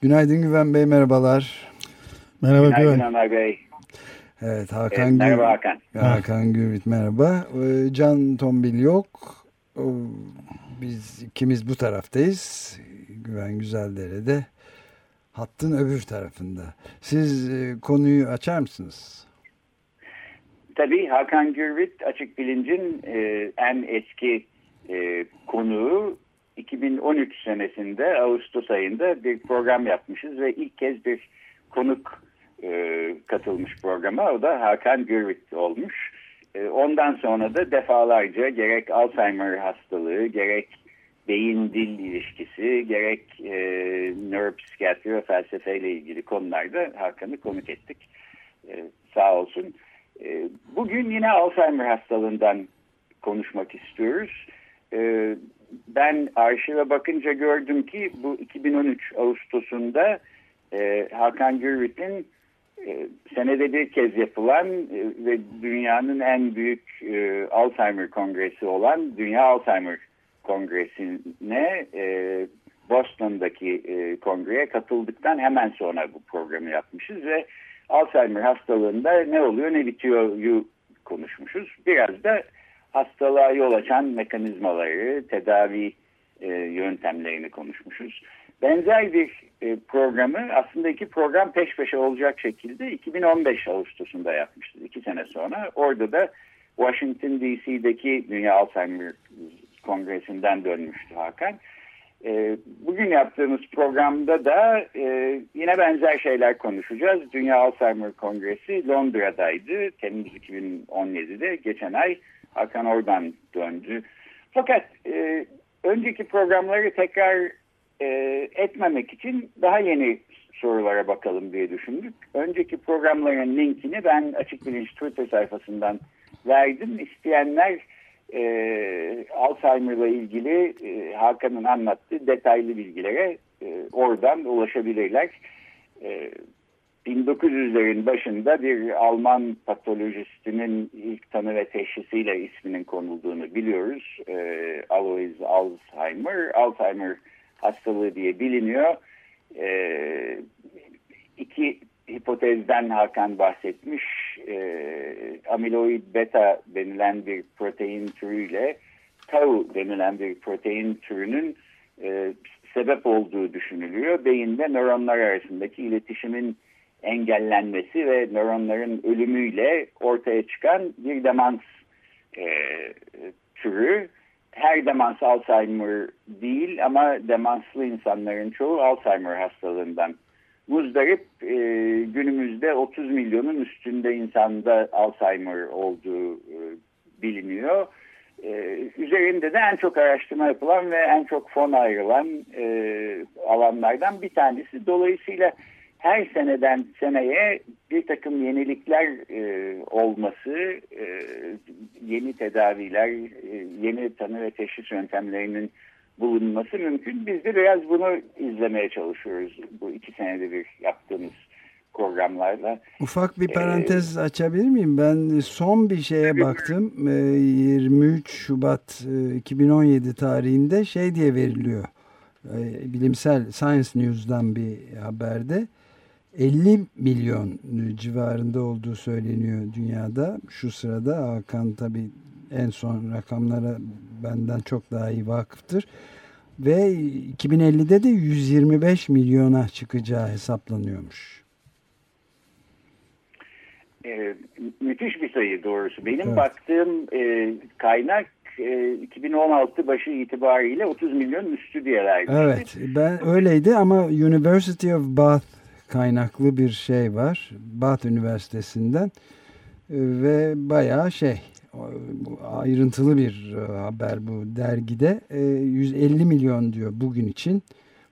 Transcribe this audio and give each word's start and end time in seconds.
Günaydın 0.00 0.42
Güven 0.42 0.74
Bey, 0.74 0.86
merhabalar. 0.86 1.68
Merhaba 2.42 2.64
Günaydın 2.66 2.94
Güven. 2.94 3.06
Ömer 3.08 3.30
Bey. 3.30 3.58
Evet, 4.42 4.72
Hakan 4.72 5.08
Evet, 5.08 5.18
merhaba 5.18 5.42
Gür- 5.42 5.46
Hakan. 5.46 5.80
Hakan 6.00 6.52
Gürvit 6.52 6.86
merhaba. 6.86 7.46
Ee, 7.62 7.92
Can 7.92 8.36
Tombil 8.36 8.78
yok. 8.80 9.06
O, 9.76 9.92
Biz 10.80 11.22
ikimiz 11.22 11.68
bu 11.68 11.74
taraftayız. 11.74 12.78
Güven 13.24 13.58
Güzeldere'de. 13.58 14.46
Hattın 15.32 15.78
öbür 15.78 16.00
tarafında. 16.02 16.62
Siz 17.00 17.50
e, 17.50 17.76
konuyu 17.82 18.28
açar 18.28 18.60
mısınız? 18.60 19.26
Tabii 20.76 21.06
Hakan 21.06 21.52
Gürvit 21.52 22.02
Açık 22.02 22.38
Bilinc'in 22.38 23.02
e, 23.06 23.18
en 23.56 23.82
eski 23.88 24.46
e, 24.88 25.24
konuğu 25.46 26.18
2013 26.58 27.42
senesinde 27.44 28.20
Ağustos 28.20 28.70
ayında 28.70 29.24
bir 29.24 29.38
program 29.38 29.86
yapmışız 29.86 30.40
ve 30.40 30.52
ilk 30.52 30.78
kez 30.78 31.04
bir 31.04 31.28
konuk 31.70 32.22
e, 32.62 33.14
katılmış 33.26 33.82
programa. 33.82 34.32
O 34.32 34.42
da 34.42 34.60
Hakan 34.60 35.06
Gürvit 35.06 35.52
olmuş. 35.52 36.12
E, 36.54 36.68
ondan 36.68 37.14
sonra 37.14 37.54
da 37.54 37.70
defalarca 37.70 38.48
gerek 38.48 38.90
Alzheimer 38.90 39.56
hastalığı, 39.56 40.26
gerek 40.26 40.68
beyin-dil 41.28 41.98
ilişkisi, 41.98 42.86
gerek 42.88 43.40
e, 43.44 43.52
nöropsikiyatri 44.30 45.14
ve 45.14 45.20
felsefeyle 45.20 45.90
ilgili 45.90 46.22
konularda 46.22 46.92
Hakan'ı 46.96 47.36
konuk 47.36 47.70
ettik. 47.70 47.96
E, 48.68 48.84
sağ 49.14 49.34
olsun. 49.34 49.74
E, 50.24 50.48
bugün 50.76 51.10
yine 51.10 51.30
Alzheimer 51.30 51.86
hastalığından 51.86 52.68
konuşmak 53.22 53.74
istiyoruz. 53.74 54.46
E, 54.92 55.36
ben 55.88 56.28
arşive 56.36 56.90
bakınca 56.90 57.32
gördüm 57.32 57.86
ki 57.86 58.10
bu 58.22 58.34
2013 58.34 59.12
Ağustos'unda 59.16 60.18
e, 60.72 61.08
Hakan 61.12 61.60
Gürvit'in 61.60 62.26
e, 62.86 63.06
senede 63.34 63.72
bir 63.72 63.92
kez 63.92 64.16
yapılan 64.16 64.66
e, 64.66 65.26
ve 65.26 65.38
dünyanın 65.62 66.20
en 66.20 66.54
büyük 66.54 67.02
e, 67.02 67.46
Alzheimer 67.50 68.10
kongresi 68.10 68.66
olan 68.66 69.16
Dünya 69.16 69.42
Alzheimer 69.42 69.98
Kongresi'ne 70.42 71.86
e, 71.94 72.46
Boston'daki 72.90 73.82
e, 73.88 74.16
kongreye 74.16 74.66
katıldıktan 74.66 75.38
hemen 75.38 75.68
sonra 75.68 76.08
bu 76.14 76.22
programı 76.22 76.70
yapmışız 76.70 77.24
ve 77.24 77.46
Alzheimer 77.88 78.42
hastalığında 78.42 79.24
ne 79.24 79.42
oluyor 79.42 79.72
ne 79.72 79.86
bitiyor 79.86 80.36
konuşmuşuz. 81.04 81.76
Biraz 81.86 82.24
da 82.24 82.42
hastalığa 82.92 83.50
yol 83.50 83.72
açan 83.72 84.04
mekanizmaları, 84.04 85.26
tedavi 85.28 85.92
e, 86.40 86.48
yöntemlerini 86.48 87.50
konuşmuşuz. 87.50 88.22
Benzer 88.62 89.12
bir 89.12 89.30
e, 89.62 89.76
programı 89.88 90.38
aslında 90.54 90.88
iki 90.88 91.08
program 91.08 91.52
peş 91.52 91.76
peşe 91.76 91.96
olacak 91.96 92.40
şekilde 92.40 92.92
2015 92.92 93.68
Ağustos'unda 93.68 94.32
yapmıştık. 94.32 94.82
iki 94.82 95.00
sene 95.00 95.24
sonra. 95.24 95.70
Orada 95.74 96.12
da 96.12 96.28
Washington 96.76 97.40
DC'deki 97.40 98.24
Dünya 98.30 98.54
Alzheimer 98.54 99.12
Kongresi'nden 99.82 100.64
dönmüştü 100.64 101.14
Hakan. 101.14 101.54
E, 102.24 102.56
bugün 102.86 103.10
yaptığımız 103.10 103.60
programda 103.72 104.44
da 104.44 104.86
e, 104.96 105.40
yine 105.54 105.78
benzer 105.78 106.18
şeyler 106.18 106.58
konuşacağız. 106.58 107.32
Dünya 107.32 107.56
Alzheimer 107.56 108.12
Kongresi 108.12 108.88
Londra'daydı. 108.88 109.90
Temmuz 109.90 110.26
2017'de. 110.26 111.56
Geçen 111.56 111.92
ay 111.92 112.18
Hakan 112.58 112.86
oradan 112.86 113.34
döndü. 113.54 114.02
Fakat 114.52 114.84
e, 115.06 115.46
önceki 115.84 116.24
programları 116.24 116.94
tekrar 116.94 117.52
e, 118.00 118.06
etmemek 118.54 119.12
için 119.12 119.50
daha 119.62 119.78
yeni 119.78 120.18
sorulara 120.52 121.08
bakalım 121.08 121.52
diye 121.52 121.70
düşündük. 121.70 122.14
Önceki 122.34 122.76
programların 122.76 123.56
linkini 123.56 124.04
ben 124.04 124.32
Açık 124.36 124.66
Bilinç 124.66 124.90
Twitter 124.94 125.26
sayfasından 125.26 126.00
verdim. 126.46 126.98
İsteyenler 127.00 127.78
e, 128.34 129.26
Alzheimer 129.34 129.96
ile 129.96 130.08
ilgili 130.08 130.74
e, 130.84 131.14
Hakan'ın 131.14 131.64
anlattığı 131.64 132.26
detaylı 132.26 132.76
bilgilere 132.76 133.38
e, 133.62 133.84
oradan 133.92 134.44
ulaşabilirler. 134.44 135.30
E, 136.02 136.30
1900'lerin 137.08 138.06
başında 138.06 138.62
bir 138.62 138.90
Alman 139.06 139.56
patolojistinin 139.66 140.90
ilk 140.92 141.30
tanı 141.30 141.54
ve 141.54 141.64
teşhisiyle 141.64 142.40
isminin 142.40 142.84
konulduğunu 142.84 143.54
biliyoruz. 143.54 144.18
E, 144.28 144.36
Alois 144.88 145.40
Alzheimer, 145.40 146.50
Alzheimer 146.54 147.16
hastalığı 147.56 148.14
diye 148.14 148.40
biliniyor. 148.40 148.96
E, 149.56 150.40
iki 151.38 151.78
hipotezden 152.10 152.88
Hakan 152.88 153.38
bahsetmiş. 153.38 154.04
E, 154.48 154.60
amiloid 155.48 156.02
beta 156.14 156.62
denilen 156.66 157.26
bir 157.26 157.44
protein 157.56 158.06
türüyle 158.06 158.76
tau 159.26 159.74
denilen 159.74 160.18
bir 160.18 160.34
protein 160.34 160.94
türünün 160.94 161.56
e, 162.02 162.32
sebep 162.74 163.06
olduğu 163.06 163.52
düşünülüyor. 163.52 164.24
Beyinde 164.24 164.68
nöronlar 164.68 165.18
arasındaki 165.18 165.82
iletişimin 165.82 166.56
engellenmesi 167.02 168.06
ve 168.06 168.28
nöronların 168.32 169.00
ölümüyle 169.04 169.86
ortaya 170.00 170.46
çıkan 170.46 170.94
bir 170.98 171.24
demans 171.24 171.60
e, 172.38 172.46
türü. 173.54 174.08
Her 174.52 174.86
demans 174.86 175.22
Alzheimer 175.22 176.08
değil 176.28 176.84
ama 176.84 177.28
demanslı 177.28 177.84
insanların 177.84 178.50
çoğu 178.50 178.80
Alzheimer 178.80 179.36
hastalığından 179.36 180.14
muzdarip 180.68 181.26
e, 181.42 181.54
günümüzde 182.02 182.74
30 182.74 183.10
milyonun 183.10 183.60
üstünde 183.60 184.14
insanda 184.14 184.88
Alzheimer 184.92 185.62
olduğu 185.62 186.34
e, 186.34 186.58
biliniyor. 187.22 187.86
E, 188.42 188.50
üzerinde 188.98 189.52
de 189.52 189.58
en 189.72 189.76
çok 189.76 189.98
araştırma 189.98 190.46
yapılan 190.46 190.90
ve 190.90 190.96
en 190.96 191.24
çok 191.24 191.50
fon 191.50 191.72
ayrılan 191.72 192.28
e, 192.56 193.26
alanlardan 193.46 194.22
bir 194.22 194.28
tanesi. 194.28 194.86
Dolayısıyla 194.86 195.52
her 195.98 196.26
seneden 196.34 196.86
seneye 197.00 197.60
bir 197.90 198.06
takım 198.06 198.44
yenilikler 198.44 199.30
e, 199.30 199.76
olması, 199.90 200.80
e, 200.98 201.06
yeni 202.06 202.32
tedaviler, 202.32 203.08
e, 203.08 203.66
yeni 203.82 204.16
tanı 204.16 204.42
ve 204.42 204.50
teşhis 204.50 204.92
yöntemlerinin 204.92 205.70
bulunması 206.18 206.78
mümkün. 206.78 207.26
Biz 207.26 207.44
de 207.44 207.56
biraz 207.56 207.88
bunu 207.88 208.20
izlemeye 208.38 208.88
çalışıyoruz 208.88 209.60
bu 209.80 209.90
iki 209.90 210.12
senede 210.12 210.52
bir 210.52 210.66
yaptığımız 210.80 211.32
programlarla. 211.94 212.80
Ufak 213.00 213.40
bir 213.40 213.48
parantez 213.48 214.16
ee, 214.16 214.20
açabilir 214.20 214.68
miyim? 214.68 214.98
Ben 214.98 215.40
son 215.40 215.90
bir 215.90 215.96
şeye 215.96 216.40
baktım. 216.40 216.92
23 217.08 218.30
Şubat 218.30 219.04
2017 219.36 220.14
tarihinde 220.14 220.84
şey 220.84 221.14
diye 221.14 221.34
veriliyor. 221.34 221.84
Bilimsel 222.84 223.50
Science 223.50 223.88
News'dan 223.94 224.56
bir 224.56 224.96
haberde 224.96 225.66
50 226.38 226.80
milyon 226.96 227.58
civarında 227.94 228.62
olduğu 228.62 228.94
söyleniyor 228.94 229.62
dünyada. 229.76 230.38
Şu 230.48 230.70
sırada 230.70 231.28
Hakan 231.28 231.72
tabi 231.72 231.98
en 232.50 232.70
son 232.70 233.12
rakamlara 233.16 233.76
benden 234.24 234.60
çok 234.60 234.90
daha 234.90 235.10
iyi 235.10 235.26
vakıftır. 235.26 235.84
Ve 236.60 236.74
2050'de 237.38 238.02
de 238.02 238.08
125 238.08 239.08
milyona 239.08 239.68
çıkacağı 239.68 240.28
hesaplanıyormuş. 240.28 241.44
Ee, 244.06 244.34
müthiş 244.80 245.22
bir 245.22 245.32
sayı 245.32 245.64
doğrusu. 245.64 246.06
Benim 246.06 246.28
evet. 246.28 246.36
baktığım 246.36 247.06
e, 247.12 247.52
kaynak 247.78 248.26
e, 248.58 248.94
2016 248.94 249.86
başı 249.86 250.10
itibariyle 250.10 250.86
30 250.86 251.12
milyon 251.12 251.52
üstü 251.52 251.84
diye. 251.84 252.24
Evet 252.28 252.76
ben 252.96 253.26
öyleydi 253.26 253.74
ama 253.76 254.04
University 254.04 254.94
of 254.94 255.02
Bath 255.02 255.57
kaynaklı 255.88 256.56
bir 256.56 256.68
şey 256.68 257.14
var. 257.14 257.50
Bath 257.52 258.06
Üniversitesi'nden 258.06 259.10
ve 259.90 260.52
bayağı 260.56 261.12
şey 261.12 261.40
ayrıntılı 262.52 263.16
bir 263.16 263.54
haber 263.66 264.26
bu 264.26 264.56
dergide. 264.56 265.20
150 265.30 266.24
milyon 266.24 266.72
diyor 266.72 266.90
bugün 266.94 267.26
için. 267.26 267.62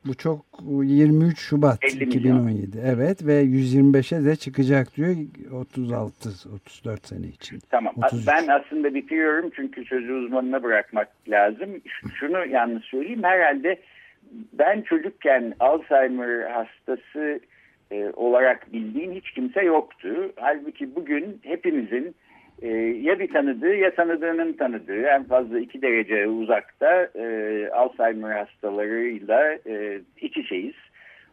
Bu 0.07 0.15
çok 0.15 0.41
23 0.83 1.39
Şubat 1.39 1.85
2017. 1.85 2.79
Evet 2.85 3.27
ve 3.27 3.43
125'e 3.43 4.25
de 4.25 4.37
çıkacak 4.37 4.97
diyor 4.97 5.17
36 5.53 6.29
34 6.55 7.07
sene 7.07 7.27
için. 7.27 7.59
Tamam. 7.71 7.95
33. 7.97 8.27
Ben 8.27 8.47
aslında 8.49 8.95
bitiriyorum 8.95 9.51
çünkü 9.57 9.85
sözü 9.85 10.13
uzmanına 10.13 10.63
bırakmak 10.63 11.09
lazım. 11.29 11.71
Şunu 12.15 12.47
yalnız 12.47 12.83
söyleyeyim. 12.83 13.23
Herhalde 13.23 13.81
ben 14.53 14.83
çocukken 14.83 15.55
Alzheimer 15.61 16.51
hastası 16.51 17.41
e, 17.91 18.11
olarak 18.17 18.73
bildiğim 18.73 19.13
hiç 19.13 19.31
kimse 19.31 19.63
yoktu. 19.63 20.33
Halbuki 20.37 20.95
bugün 20.95 21.41
hepimizin 21.43 22.15
e, 22.63 22.69
ya 22.79 23.19
bir 23.19 23.33
tanıdığı 23.33 23.75
ya 23.75 23.95
tanıdığının 23.95 24.53
tanıdığı 24.53 25.03
en 25.03 25.25
fazla 25.25 25.59
iki 25.59 25.83
derece 25.83 26.27
uzakta 26.27 27.09
e, 27.15 27.69
Alzheimer 27.73 28.37
hastalarıyla 28.37 29.59
e, 29.67 30.01
iç 30.21 30.37
içeyiz. 30.37 30.75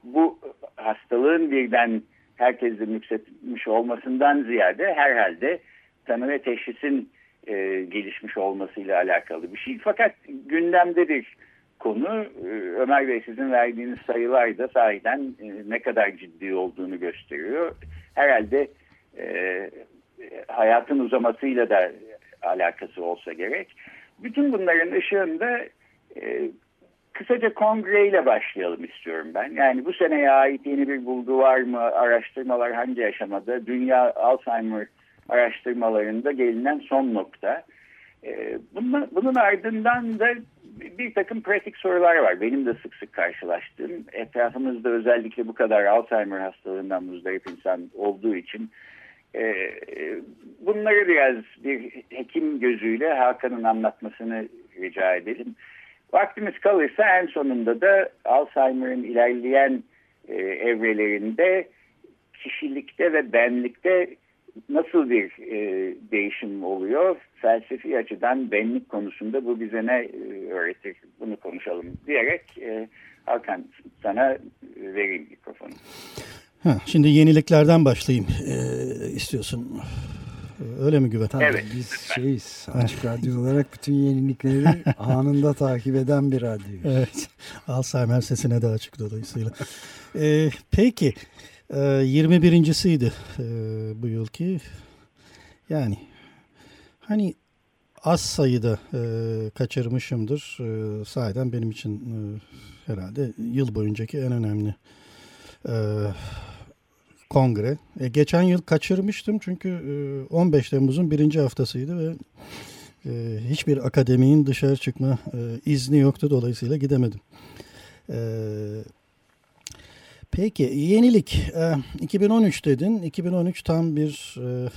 Bu 0.04 0.40
hastalığın 0.76 1.52
birden 1.52 2.02
herkese 2.36 2.88
nüksetmiş 2.88 3.68
olmasından 3.68 4.44
ziyade 4.44 4.94
herhalde 4.94 5.60
tanı 6.06 6.30
ve 6.30 6.40
teşhisin 6.40 7.10
e, 7.48 7.54
gelişmiş 7.90 8.38
olmasıyla 8.38 8.98
alakalı 8.98 9.54
bir 9.54 9.58
şey. 9.58 9.78
Fakat 9.78 10.12
gündemde 10.46 11.10
bir 11.10 11.36
konu 11.80 12.26
e, 12.46 12.50
Ömer 12.80 13.08
Bey 13.08 13.22
sizin 13.26 13.52
verdiğiniz 13.52 14.00
sayılar 14.08 14.58
da 14.58 14.68
sahiden 14.68 15.20
e, 15.42 15.70
ne 15.70 15.80
kadar 15.80 16.12
ciddi 16.12 16.56
olduğunu 16.56 17.00
gösteriyor. 17.00 17.76
Herhalde 18.16 18.68
e, 19.18 19.70
hayatın 20.48 21.00
uzamasıyla 21.00 21.70
da 21.70 21.92
alakası 22.42 23.04
olsa 23.04 23.34
gerek. 23.34 23.76
Bütün 24.20 24.54
bunların 24.54 24.92
ışığında 24.92 25.60
e, 26.22 26.52
kısaca 27.14 27.54
kongreyle 27.54 28.26
başlayalım 28.26 28.84
istiyorum 28.84 29.28
ben. 29.34 29.52
Yani 29.52 29.86
bu 29.86 29.94
seneye 29.94 30.32
ait 30.32 30.66
yeni 30.66 30.88
bir 30.88 31.06
bulgu 31.06 31.38
var 31.38 31.60
mı? 31.60 31.80
Araştırmalar 31.80 32.74
hangi 32.74 33.06
aşamada? 33.06 33.66
Dünya 33.66 34.14
Alzheimer 34.14 34.88
araştırmalarında 35.30 36.32
gelinen 36.32 36.80
son 36.80 37.14
nokta. 37.14 37.64
E, 38.24 38.58
bunun, 38.76 39.08
bunun 39.12 39.36
ardından 39.36 40.20
da 40.20 40.34
bir 40.80 41.14
takım 41.14 41.42
pratik 41.42 41.78
sorular 41.78 42.16
var. 42.16 42.42
Benim 42.42 42.66
de 42.66 42.74
sık 42.74 42.96
sık 42.96 43.14
karşılaştığım. 43.14 44.06
Etrafımızda 44.12 44.90
özellikle 44.90 45.48
bu 45.48 45.54
kadar 45.54 45.86
Alzheimer 45.86 46.40
hastalığından 46.40 47.04
muzdarip 47.04 47.50
insan 47.50 47.90
olduğu 47.94 48.36
için 48.36 48.72
e, 49.36 49.72
bunları 50.60 51.08
biraz 51.08 51.36
bir 51.64 51.92
hekim 52.10 52.60
gözüyle 52.60 53.14
Hakan'ın 53.14 53.64
anlatmasını 53.64 54.48
rica 54.82 55.16
edelim. 55.16 55.56
Vaktimiz 56.14 56.60
kalırsa 56.60 57.20
en 57.20 57.26
sonunda 57.26 57.82
da 57.82 58.10
Alzheimer'ın 58.26 59.04
ilerleyen 59.04 59.84
e, 60.28 60.36
evrelerinde 60.44 61.68
kişilikte 62.34 63.14
ve 63.14 63.34
benlikte 63.34 64.16
nasıl 64.70 65.10
bir 65.10 65.32
e, 65.40 65.60
değişim 66.12 66.64
oluyor? 66.64 67.16
Felsefi 67.36 67.98
açıdan 67.98 68.52
benlik 68.52 68.90
konusunda 68.90 69.46
bu 69.46 69.60
bize 69.60 69.86
ne 69.86 69.94
e, 69.94 70.52
öğretir? 70.52 70.96
Bunu 71.20 71.36
konuşalım 71.36 71.86
diyerek 72.08 72.58
e, 72.62 72.88
Hakan 73.26 73.66
sana 74.04 74.38
vereyim 74.78 75.28
mikrofonu. 75.30 75.74
Ha, 76.64 76.78
şimdi 76.86 77.08
yeniliklerden 77.08 77.86
başlayayım 77.86 78.28
e, 78.48 78.56
istiyorsun. 79.12 79.82
Öyle 80.80 81.00
mi 81.00 81.10
Güven? 81.10 81.28
Tabii 81.28 81.44
evet. 81.44 81.66
biz 81.76 81.92
şeyiz. 82.16 82.68
Açık 82.74 83.06
radyo 83.06 83.42
olarak 83.42 83.74
bütün 83.74 83.94
yenilikleri 83.94 84.68
anında 84.98 85.54
takip 85.54 85.96
eden 85.96 86.32
bir 86.32 86.42
radyo. 86.42 86.78
Evet. 86.86 87.30
Alzheimer 87.68 88.22
sesine 88.22 88.62
de 88.62 88.68
açık 88.68 89.00
dolayısıyla. 89.00 89.52
E, 90.16 90.50
peki. 90.72 91.08
E, 91.08 91.14
21.siydi 91.70 93.12
e, 93.40 93.44
bu 94.02 94.08
yılki. 94.08 94.60
Yani 95.70 95.98
hani 97.00 97.36
az 98.04 98.22
sayıda 98.22 98.80
e, 98.94 99.02
kaçırmışımdır. 99.50 100.58
E, 100.60 101.06
sahiden 101.06 101.54
benim 101.54 101.72
için 101.72 101.96
e, 101.96 102.40
herhalde 102.92 103.32
yıl 103.52 103.76
boyuncaki 103.76 104.18
en 104.18 104.32
önemli 104.32 104.76
kongre. 107.30 107.78
Geçen 108.12 108.42
yıl 108.42 108.62
kaçırmıştım 108.62 109.40
çünkü 109.40 109.70
e, 109.70 110.34
15 110.34 110.70
Temmuz'un 110.70 111.12
birinci 111.12 111.40
haftasıydı 111.40 111.98
ve 112.00 112.14
hiçbir 113.50 113.86
akademinin 113.86 114.46
dışarı 114.46 114.78
çıkma 114.78 115.20
izni 115.66 115.98
yoktu. 115.98 116.30
Dolayısıyla 116.30 116.78
gidemedim. 116.78 117.20
E, 118.10 118.18
peki 120.34 120.64
yenilik. 120.64 121.52
E, 121.56 121.74
2013 122.02 122.66
dedin. 122.66 123.02
2013 123.02 123.64
tam 123.64 123.96
bir 123.96 124.36
e, 124.40 124.70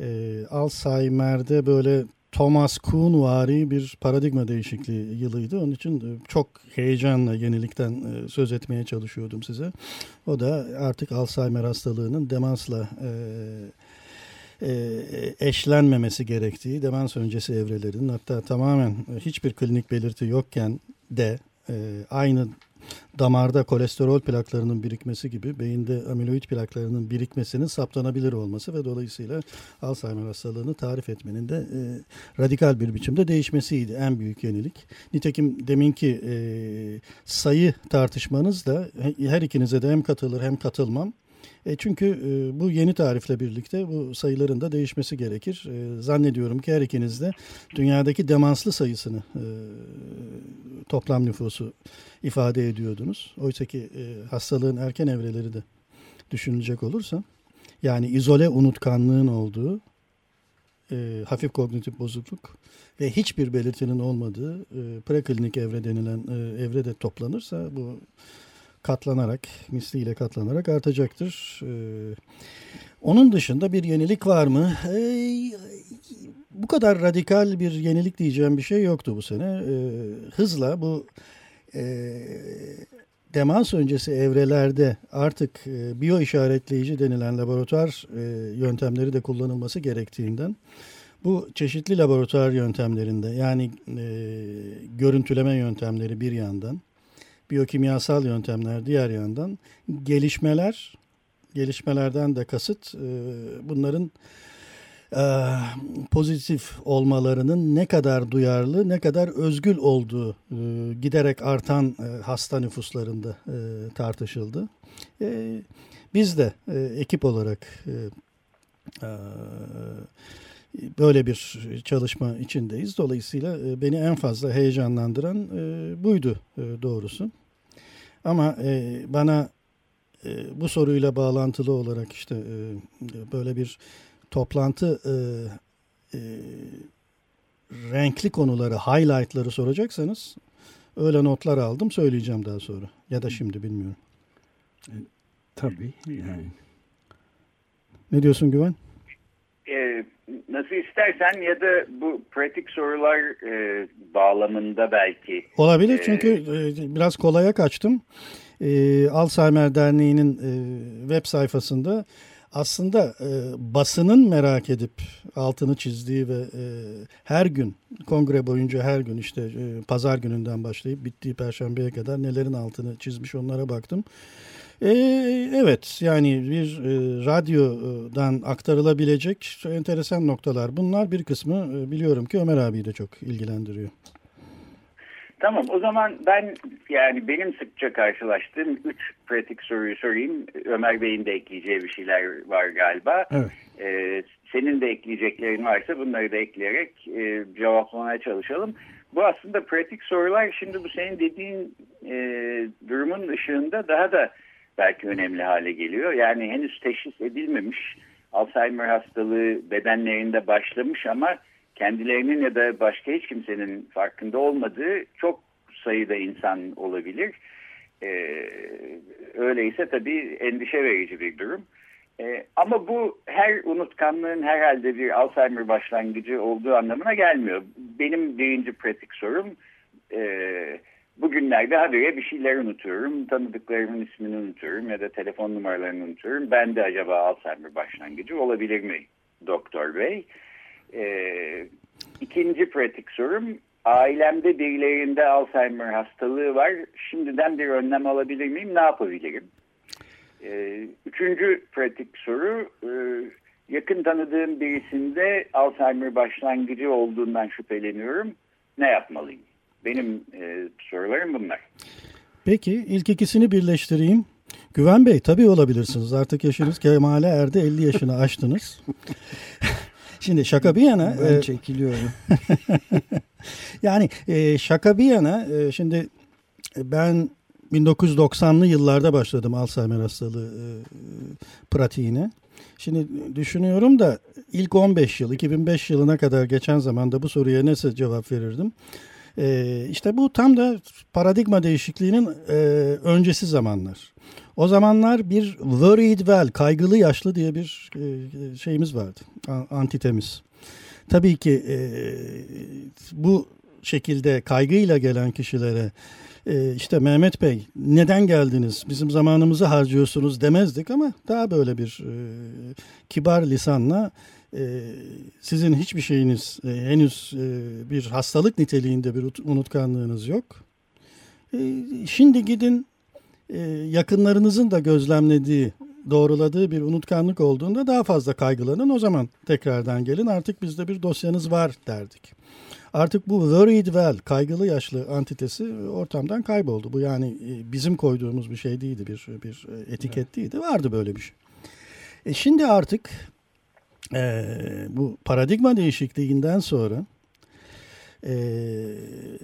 e, 0.00 0.46
Alzheimer'de 0.46 1.66
böyle 1.66 2.04
Thomas 2.32 2.78
Kuhn 2.78 3.20
vari 3.20 3.70
bir 3.70 3.96
paradigma 4.00 4.48
değişikliği 4.48 5.22
yılıydı. 5.22 5.58
Onun 5.60 5.72
için 5.72 6.00
e, 6.00 6.18
çok 6.28 6.48
heyecanla 6.74 7.34
yenilikten 7.34 7.92
e, 7.92 8.28
söz 8.28 8.52
etmeye 8.52 8.84
çalışıyordum 8.84 9.42
size. 9.42 9.72
O 10.26 10.40
da 10.40 10.66
artık 10.78 11.12
Alzheimer 11.12 11.64
hastalığının 11.64 12.30
demansla 12.30 12.88
e, 13.02 13.08
eşlenmemesi 15.40 16.26
gerektiği, 16.26 16.82
demans 16.82 17.16
öncesi 17.16 17.52
evrelerinin 17.52 18.08
hatta 18.08 18.40
tamamen 18.40 18.96
hiçbir 19.20 19.52
klinik 19.52 19.90
belirti 19.90 20.24
yokken 20.24 20.80
de 21.10 21.38
aynı 22.10 22.48
damarda 23.18 23.62
kolesterol 23.62 24.20
plaklarının 24.20 24.82
birikmesi 24.82 25.30
gibi 25.30 25.58
beyinde 25.58 26.02
amiloid 26.10 26.42
plaklarının 26.42 27.10
birikmesinin 27.10 27.66
saptanabilir 27.66 28.32
olması 28.32 28.74
ve 28.74 28.84
dolayısıyla 28.84 29.40
Alzheimer 29.82 30.26
hastalığını 30.26 30.74
tarif 30.74 31.08
etmenin 31.08 31.48
de 31.48 31.56
e, 31.56 31.78
radikal 32.42 32.80
bir 32.80 32.94
biçimde 32.94 33.28
değişmesiydi 33.28 33.92
en 33.92 34.18
büyük 34.18 34.44
yenilik. 34.44 34.86
Nitekim 35.14 35.66
deminki 35.66 36.20
e, 36.24 36.34
sayı 37.24 37.74
tartışmanız 37.90 38.66
da 38.66 38.88
her 39.18 39.42
ikinize 39.42 39.82
de 39.82 39.90
hem 39.90 40.02
katılır 40.02 40.42
hem 40.42 40.56
katılmam 40.56 41.12
e 41.66 41.76
çünkü 41.76 42.06
e, 42.06 42.60
bu 42.60 42.70
yeni 42.70 42.94
tarifle 42.94 43.40
birlikte 43.40 43.88
bu 43.88 44.14
sayıların 44.14 44.60
da 44.60 44.72
değişmesi 44.72 45.16
gerekir. 45.16 45.66
E, 45.70 46.02
zannediyorum 46.02 46.58
ki 46.58 46.72
her 46.72 46.80
ikiniz 46.80 47.20
de 47.20 47.30
dünyadaki 47.74 48.28
demanslı 48.28 48.72
sayısını 48.72 49.22
e, 49.34 49.44
toplam 50.88 51.24
nüfusu 51.24 51.72
ifade 52.22 52.68
ediyordunuz. 52.68 53.34
Oysa 53.38 53.64
ki 53.64 53.90
e, 53.96 54.26
hastalığın 54.30 54.76
erken 54.76 55.06
evreleri 55.06 55.52
de 55.52 55.62
düşünülecek 56.30 56.82
olursa 56.82 57.24
yani 57.82 58.06
izole 58.06 58.48
unutkanlığın 58.48 59.26
olduğu 59.26 59.80
e, 60.90 61.24
hafif 61.28 61.52
kognitif 61.52 61.98
bozukluk 61.98 62.56
ve 63.00 63.10
hiçbir 63.10 63.52
belirtinin 63.52 63.98
olmadığı 63.98 64.60
e, 64.60 65.00
preklinik 65.00 65.56
evre 65.56 65.84
denilen 65.84 66.18
e, 66.18 66.62
evre 66.62 66.84
de 66.84 66.94
toplanırsa 66.94 67.76
bu 67.76 68.00
katlanarak, 68.84 69.40
misliyle 69.70 70.14
katlanarak 70.14 70.68
artacaktır. 70.68 71.60
Ee, 71.62 72.14
onun 73.02 73.32
dışında 73.32 73.72
bir 73.72 73.84
yenilik 73.84 74.26
var 74.26 74.46
mı? 74.46 74.72
Bu 76.50 76.66
kadar 76.66 77.00
radikal 77.00 77.60
bir 77.60 77.72
yenilik 77.72 78.18
diyeceğim 78.18 78.56
bir 78.56 78.62
şey 78.62 78.82
yoktu 78.82 79.16
bu 79.16 79.22
sene. 79.22 79.62
Ee, 79.68 79.74
hızla 80.36 80.80
bu 80.80 81.06
e, 81.74 81.82
demans 83.34 83.74
öncesi 83.74 84.12
evrelerde 84.12 84.96
artık 85.12 85.66
e, 85.66 86.00
biyo 86.00 86.20
işaretleyici 86.20 86.98
denilen 86.98 87.38
laboratuvar 87.38 88.06
e, 88.16 88.20
yöntemleri 88.56 89.12
de 89.12 89.20
kullanılması 89.20 89.80
gerektiğinden 89.80 90.56
bu 91.24 91.48
çeşitli 91.54 91.98
laboratuvar 91.98 92.50
yöntemlerinde 92.50 93.28
yani 93.28 93.70
e, 93.88 94.06
görüntüleme 94.98 95.54
yöntemleri 95.54 96.20
bir 96.20 96.32
yandan 96.32 96.80
biyokimyasal 97.50 98.24
yöntemler 98.24 98.86
diğer 98.86 99.10
yandan 99.10 99.58
gelişmeler 100.02 100.94
gelişmelerden 101.54 102.36
de 102.36 102.44
kasıt 102.44 102.94
e, 102.94 102.98
bunların 103.68 104.10
e, 105.16 105.24
pozitif 106.10 106.72
olmalarının 106.84 107.74
ne 107.74 107.86
kadar 107.86 108.30
duyarlı 108.30 108.88
ne 108.88 109.00
kadar 109.00 109.28
özgül 109.28 109.76
olduğu 109.76 110.30
e, 110.30 110.36
giderek 111.02 111.42
artan 111.42 111.96
hasta 112.22 112.60
nüfuslarında 112.60 113.36
tartışıldı. 113.94 114.68
Biz 116.14 116.38
de 116.38 116.52
ekip 116.96 117.24
olarak 117.24 117.84
böyle 120.98 121.26
bir 121.26 121.58
çalışma 121.84 122.36
içindeyiz. 122.36 122.98
Dolayısıyla 122.98 123.58
e, 123.58 123.80
beni 123.80 123.96
en 123.96 124.14
fazla 124.14 124.52
heyecanlandıran 124.52 125.48
e, 125.56 126.04
buydu 126.04 126.40
e, 126.58 126.62
doğrusu. 126.82 127.30
Ama 128.24 128.56
bana 129.06 129.48
bu 130.54 130.68
soruyla 130.68 131.16
bağlantılı 131.16 131.72
olarak 131.72 132.12
işte 132.12 132.36
böyle 133.32 133.56
bir 133.56 133.78
toplantı 134.30 135.00
renkli 137.72 138.30
konuları, 138.30 138.74
highlightları 138.74 139.50
soracaksanız 139.50 140.36
öyle 140.96 141.24
notlar 141.24 141.58
aldım 141.58 141.90
söyleyeceğim 141.90 142.44
daha 142.44 142.60
sonra. 142.60 142.90
Ya 143.10 143.22
da 143.22 143.30
şimdi 143.30 143.62
bilmiyorum. 143.62 143.96
Tabii 145.56 145.92
yani. 146.06 146.46
Ne 148.12 148.22
diyorsun 148.22 148.50
Güven? 148.50 148.74
E, 149.68 150.06
nasıl 150.48 150.74
istersen 150.74 151.42
ya 151.42 151.60
da 151.60 151.86
bu 151.88 152.22
pratik 152.30 152.70
sorular 152.70 153.18
e, 153.46 153.86
bağlamında 154.14 154.92
belki. 154.92 155.46
Olabilir 155.56 156.00
çünkü 156.04 156.28
e, 156.28 156.94
biraz 156.94 157.16
kolaya 157.16 157.52
kaçtım. 157.52 158.02
E, 158.60 159.08
Alzheimer 159.08 159.74
Derneği'nin 159.74 160.38
e, 160.38 160.50
web 161.08 161.26
sayfasında 161.26 162.04
aslında 162.54 163.14
e, 163.20 163.28
basının 163.74 164.28
merak 164.28 164.70
edip 164.70 164.92
altını 165.36 165.76
çizdiği 165.76 166.28
ve 166.28 166.34
e, 166.34 166.62
her 167.24 167.46
gün 167.46 167.76
kongre 168.06 168.46
boyunca 168.46 168.82
her 168.82 169.00
gün 169.00 169.16
işte 169.16 169.42
e, 169.42 169.82
pazar 169.88 170.18
gününden 170.18 170.64
başlayıp 170.64 171.04
bittiği 171.04 171.34
perşembeye 171.34 171.90
kadar 171.90 172.22
nelerin 172.22 172.52
altını 172.52 172.96
çizmiş 172.96 173.34
onlara 173.34 173.68
baktım. 173.68 174.04
E, 174.84 174.90
evet 175.54 175.98
yani 176.02 176.50
bir 176.50 176.78
e, 176.78 176.92
radyodan 177.26 178.42
aktarılabilecek 178.46 179.56
enteresan 179.66 180.26
noktalar 180.26 180.76
bunlar 180.76 181.10
bir 181.10 181.24
kısmı 181.24 181.54
e, 181.54 181.90
biliyorum 181.90 182.24
ki 182.24 182.38
Ömer 182.38 182.56
abi 182.56 182.84
de 182.84 182.92
çok 182.92 183.22
ilgilendiriyor. 183.22 183.88
Tamam 185.40 185.66
o 185.68 185.78
zaman 185.78 186.14
ben 186.26 186.54
yani 186.88 187.28
benim 187.28 187.54
sıkça 187.54 187.92
karşılaştığım 187.92 188.78
üç 188.84 189.12
pratik 189.26 189.62
soruyu 189.62 189.96
sorayım. 189.96 190.46
Ömer 190.64 191.00
Bey'in 191.00 191.24
de 191.24 191.32
ekleyeceği 191.32 191.82
bir 191.82 191.88
şeyler 191.88 192.48
var 192.48 192.66
galiba. 192.68 193.24
Evet. 193.30 193.50
Ee, 193.80 194.22
senin 194.52 194.80
de 194.80 194.86
ekleyeceklerin 194.86 195.64
varsa 195.64 195.98
bunları 195.98 196.32
da 196.32 196.36
ekleyerek 196.36 197.08
e, 197.08 197.44
cevaplamaya 197.56 198.18
çalışalım. 198.18 198.74
Bu 199.14 199.24
aslında 199.24 199.64
pratik 199.64 200.02
sorular 200.02 200.56
şimdi 200.58 200.84
bu 200.84 200.88
senin 200.88 201.18
dediğin 201.18 201.74
e, 202.06 202.14
durumun 202.88 203.28
ışığında 203.28 203.88
daha 203.88 204.12
da 204.12 204.30
belki 204.78 205.08
önemli 205.08 205.42
hale 205.42 205.72
geliyor. 205.72 206.12
Yani 206.12 206.50
henüz 206.50 206.80
teşhis 206.80 207.20
edilmemiş 207.20 207.96
Alzheimer 208.32 208.88
hastalığı 208.88 209.70
bedenlerinde 209.70 210.46
başlamış 210.46 211.06
ama 211.06 211.38
kendilerinin 211.74 212.42
ya 212.42 212.54
da 212.54 212.80
başka 212.80 213.12
hiç 213.12 213.26
kimsenin 213.26 213.88
farkında 213.94 214.38
olmadığı 214.38 215.04
çok 215.16 215.40
sayıda 215.84 216.14
insan 216.14 216.72
olabilir. 216.76 217.34
Ee, 218.02 218.48
öyleyse 219.34 219.86
tabii 219.86 220.36
endişe 220.40 220.84
verici 220.84 221.20
bir 221.20 221.38
durum. 221.38 221.66
Ee, 222.20 222.46
ama 222.56 222.88
bu 222.88 223.18
her 223.26 223.64
unutkanlığın 223.64 224.42
herhalde 224.42 224.98
bir 224.98 225.20
Alzheimer 225.20 225.68
başlangıcı 225.68 226.42
olduğu 226.42 226.74
anlamına 226.74 227.14
gelmiyor. 227.14 227.62
Benim 227.76 228.38
birinci 228.38 228.72
pratik 228.72 229.14
sorum 229.14 229.56
e, 230.12 230.20
bugünlerde 231.16 231.76
habire 231.76 232.16
bir 232.16 232.22
şeyler 232.22 232.56
unutuyorum. 232.56 233.26
Tanıdıklarımın 233.26 234.06
ismini 234.06 234.36
unutuyorum 234.36 234.90
ya 234.90 235.00
da 235.00 235.08
telefon 235.08 235.54
numaralarını 235.54 236.04
unutuyorum. 236.04 236.50
Ben 236.50 236.76
de 236.76 236.82
acaba 236.82 237.18
Alzheimer 237.18 237.74
başlangıcı 237.74 238.40
olabilir 238.40 238.80
mi 238.80 239.00
doktor 239.46 239.94
bey? 239.94 240.26
Ee, 240.94 241.66
ikinci 242.20 242.70
pratik 242.70 243.10
sorum, 243.10 243.58
ailemde 243.84 244.58
birilerinde 244.58 245.26
Alzheimer 245.26 245.92
hastalığı 245.92 246.54
var. 246.54 246.72
Şimdiden 247.10 247.58
bir 247.58 247.68
önlem 247.68 248.06
alabilir 248.06 248.46
miyim? 248.46 248.74
Ne 248.74 248.80
yapabilirim? 248.80 249.44
Ee, 250.44 250.86
üçüncü 251.06 251.64
pratik 251.72 252.18
soru, 252.18 252.68
e, 252.82 252.90
yakın 253.68 254.02
tanıdığım 254.02 254.60
birisinde 254.60 255.48
Alzheimer 255.52 256.14
başlangıcı 256.14 256.92
olduğundan 256.92 257.48
şüpheleniyorum. 257.48 258.34
Ne 258.78 258.88
yapmalıyım? 258.88 259.40
Benim 259.84 260.24
e, 260.32 260.68
sorularım 260.90 261.34
bunlar. 261.34 261.60
Peki 262.44 262.72
ilk 262.88 263.08
ikisini 263.08 263.50
birleştireyim. 263.50 264.24
Güven 264.74 265.06
Bey 265.06 265.20
tabii 265.20 265.48
olabilirsiniz. 265.48 266.12
Artık 266.12 266.44
yaşınız 266.44 266.78
kemale 266.78 267.26
erdi 267.26 267.58
50 267.58 267.84
yaşını 267.86 268.16
aştınız. 268.16 268.80
Şimdi 270.20 270.44
şaka 270.44 270.74
bir 270.74 270.82
yana. 270.82 271.16
Ben 271.22 271.38
e, 271.38 271.42
çekiliyorum. 271.42 272.10
yani 273.82 274.08
e, 274.28 274.58
şaka 274.58 274.98
bir 274.98 275.04
yana 275.04 275.46
e, 275.46 275.72
şimdi 275.72 276.08
ben 276.76 277.30
1990'lı 277.72 278.66
yıllarda 278.66 279.12
başladım 279.12 279.54
Alzheimer 279.54 280.00
hastalığı 280.00 280.46
e, 280.46 280.64
pratiğine. 281.70 282.30
Şimdi 282.78 283.06
düşünüyorum 283.34 283.98
da 283.98 284.18
ilk 284.52 284.74
15 284.74 285.20
yıl 285.20 285.32
2005 285.32 285.90
yılına 285.90 286.18
kadar 286.18 286.44
geçen 286.44 286.78
zamanda 286.78 287.22
bu 287.22 287.28
soruya 287.28 287.66
nasıl 287.66 287.94
cevap 287.94 288.32
verirdim? 288.32 288.72
E, 289.38 289.86
işte 289.90 290.16
bu 290.16 290.32
tam 290.32 290.56
da 290.56 290.80
paradigma 291.12 291.62
değişikliğinin 291.62 292.28
e, 292.48 292.54
öncesi 293.04 293.46
zamanlar. 293.46 294.14
O 294.56 294.68
zamanlar 294.68 295.30
bir 295.30 295.44
worried 295.52 296.18
well, 296.18 296.48
kaygılı 296.48 296.96
yaşlı 296.96 297.34
diye 297.34 297.54
bir 297.54 297.90
e, 297.96 298.56
şeyimiz 298.56 298.94
vardı, 298.94 299.20
antitemiz. 299.70 300.42
Tabii 301.08 301.36
ki 301.36 301.64
e, 301.68 301.76
bu 303.12 303.48
şekilde 303.82 304.40
kaygıyla 304.40 304.98
gelen 304.98 305.30
kişilere 305.30 305.92
e, 306.46 306.74
işte 306.74 306.98
Mehmet 306.98 307.42
Bey 307.42 307.66
neden 307.76 308.26
geldiniz, 308.26 308.84
bizim 308.88 309.10
zamanımızı 309.10 309.64
harcıyorsunuz 309.64 310.40
demezdik 310.40 310.90
ama 310.90 311.12
daha 311.28 311.50
böyle 311.50 311.78
bir 311.78 312.00
e, 312.00 312.14
kibar 313.08 313.42
lisanla 313.42 314.10
sizin 315.40 315.74
hiçbir 315.74 316.00
şeyiniz 316.00 316.58
e, 316.64 316.68
henüz 316.68 317.32
e, 317.34 317.90
bir 317.90 318.06
hastalık 318.06 318.58
niteliğinde 318.58 319.14
bir 319.14 319.24
unutkanlığınız 319.44 320.28
yok. 320.28 320.44
E, 321.54 321.58
şimdi 322.06 322.44
gidin 322.44 322.86
e, 323.50 323.58
yakınlarınızın 323.68 324.70
da 324.70 324.78
gözlemlediği, 324.78 325.72
doğruladığı 326.10 326.70
bir 326.70 326.80
unutkanlık 326.82 327.40
olduğunda 327.40 327.86
daha 327.86 328.02
fazla 328.02 328.32
kaygılanın. 328.32 328.90
O 328.90 328.98
zaman 328.98 329.28
tekrardan 329.46 330.04
gelin 330.04 330.26
artık 330.26 330.62
bizde 330.62 330.88
bir 330.88 331.02
dosyanız 331.02 331.50
var 331.50 331.72
derdik. 331.86 332.32
Artık 332.92 333.28
bu 333.28 333.40
worried 333.40 333.84
well, 333.84 334.18
kaygılı 334.18 334.66
yaşlı 334.66 335.06
antitesi 335.10 335.74
ortamdan 335.74 336.42
kayboldu. 336.42 336.92
Bu 336.92 337.00
yani 337.00 337.36
bizim 337.72 337.96
koyduğumuz 337.96 338.50
bir 338.50 338.56
şey 338.56 338.80
değildi, 338.80 339.06
bir 339.06 339.26
bir 339.42 339.66
etiket 339.92 340.36
değildi. 340.36 340.60
Vardı 340.60 340.92
böyle 340.92 341.16
bir 341.16 341.20
şey. 341.20 341.36
E 342.26 342.34
şimdi 342.34 342.66
artık 342.66 343.10
e, 344.14 344.44
bu 344.88 345.18
paradigma 345.24 345.76
değişikliğinden 345.76 346.58
sonra 346.58 347.06
e, 348.26 348.34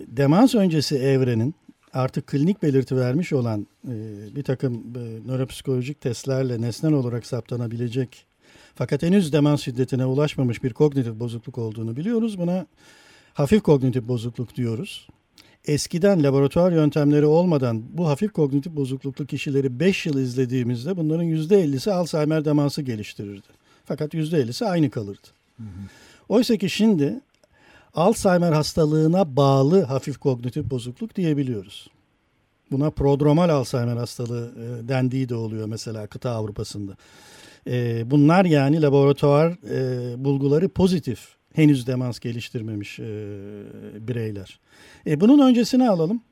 demans 0.07 0.55
öncesi 0.55 0.97
evrenin 0.97 1.55
artık 1.95 2.27
klinik 2.27 2.63
belirti 2.63 2.97
vermiş 2.97 3.33
olan 3.33 3.67
e, 3.89 3.95
bir 4.37 4.43
takım 4.43 4.75
e, 4.75 5.29
nöropsikolojik 5.33 6.01
testlerle 6.01 6.61
nesnel 6.61 6.93
olarak 6.93 7.27
saptanabilecek 7.27 8.27
fakat 8.75 9.03
henüz 9.03 9.33
demans 9.33 9.63
şiddetine 9.63 10.05
ulaşmamış 10.05 10.65
bir 10.65 10.73
kognitif 10.73 11.21
bozukluk 11.21 11.59
olduğunu 11.59 11.97
biliyoruz. 11.97 12.39
Buna 12.39 12.67
hafif 13.35 13.63
kognitif 13.63 14.09
bozukluk 14.09 14.57
diyoruz. 14.57 15.09
Eskiden 15.65 16.23
laboratuvar 16.23 16.73
yöntemleri 16.73 17.27
olmadan 17.27 17.83
bu 17.93 18.09
hafif 18.09 18.33
kognitif 18.33 18.77
bozukluklu 18.77 19.27
kişileri 19.27 19.81
5 19.81 20.07
yıl 20.07 20.19
izlediğimizde 20.19 20.97
bunların 20.97 21.25
%50'si 21.25 21.93
Alzheimer 21.93 22.45
demansı 22.45 22.83
geliştirirdi. 22.83 23.47
Fakat 23.91 24.15
%50'si 24.15 24.67
aynı 24.67 24.91
kalırdı. 24.91 25.29
Oysa 26.29 26.57
ki 26.57 26.71
şimdi 26.71 27.21
Alzheimer 27.95 28.53
hastalığına 28.53 29.37
bağlı 29.37 29.83
hafif 29.83 30.19
kognitif 30.19 30.71
bozukluk 30.71 31.17
diyebiliyoruz. 31.17 31.91
Buna 32.71 32.91
prodromal 32.91 33.49
Alzheimer 33.49 33.97
hastalığı 33.97 34.53
e, 34.57 34.89
dendiği 34.89 35.29
de 35.29 35.35
oluyor 35.35 35.67
mesela 35.67 36.07
kıta 36.07 36.31
Avrupa'sında. 36.31 36.97
E, 37.67 38.03
bunlar 38.11 38.45
yani 38.45 38.83
laboratuvar 38.83 39.57
e, 39.71 40.25
bulguları 40.25 40.69
pozitif 40.69 41.29
henüz 41.55 41.87
demans 41.87 42.19
geliştirmemiş 42.19 42.99
bireyler. 44.09 44.61
Bunun 45.07 45.49
öncesini 45.49 45.91
alalım. 45.91 46.23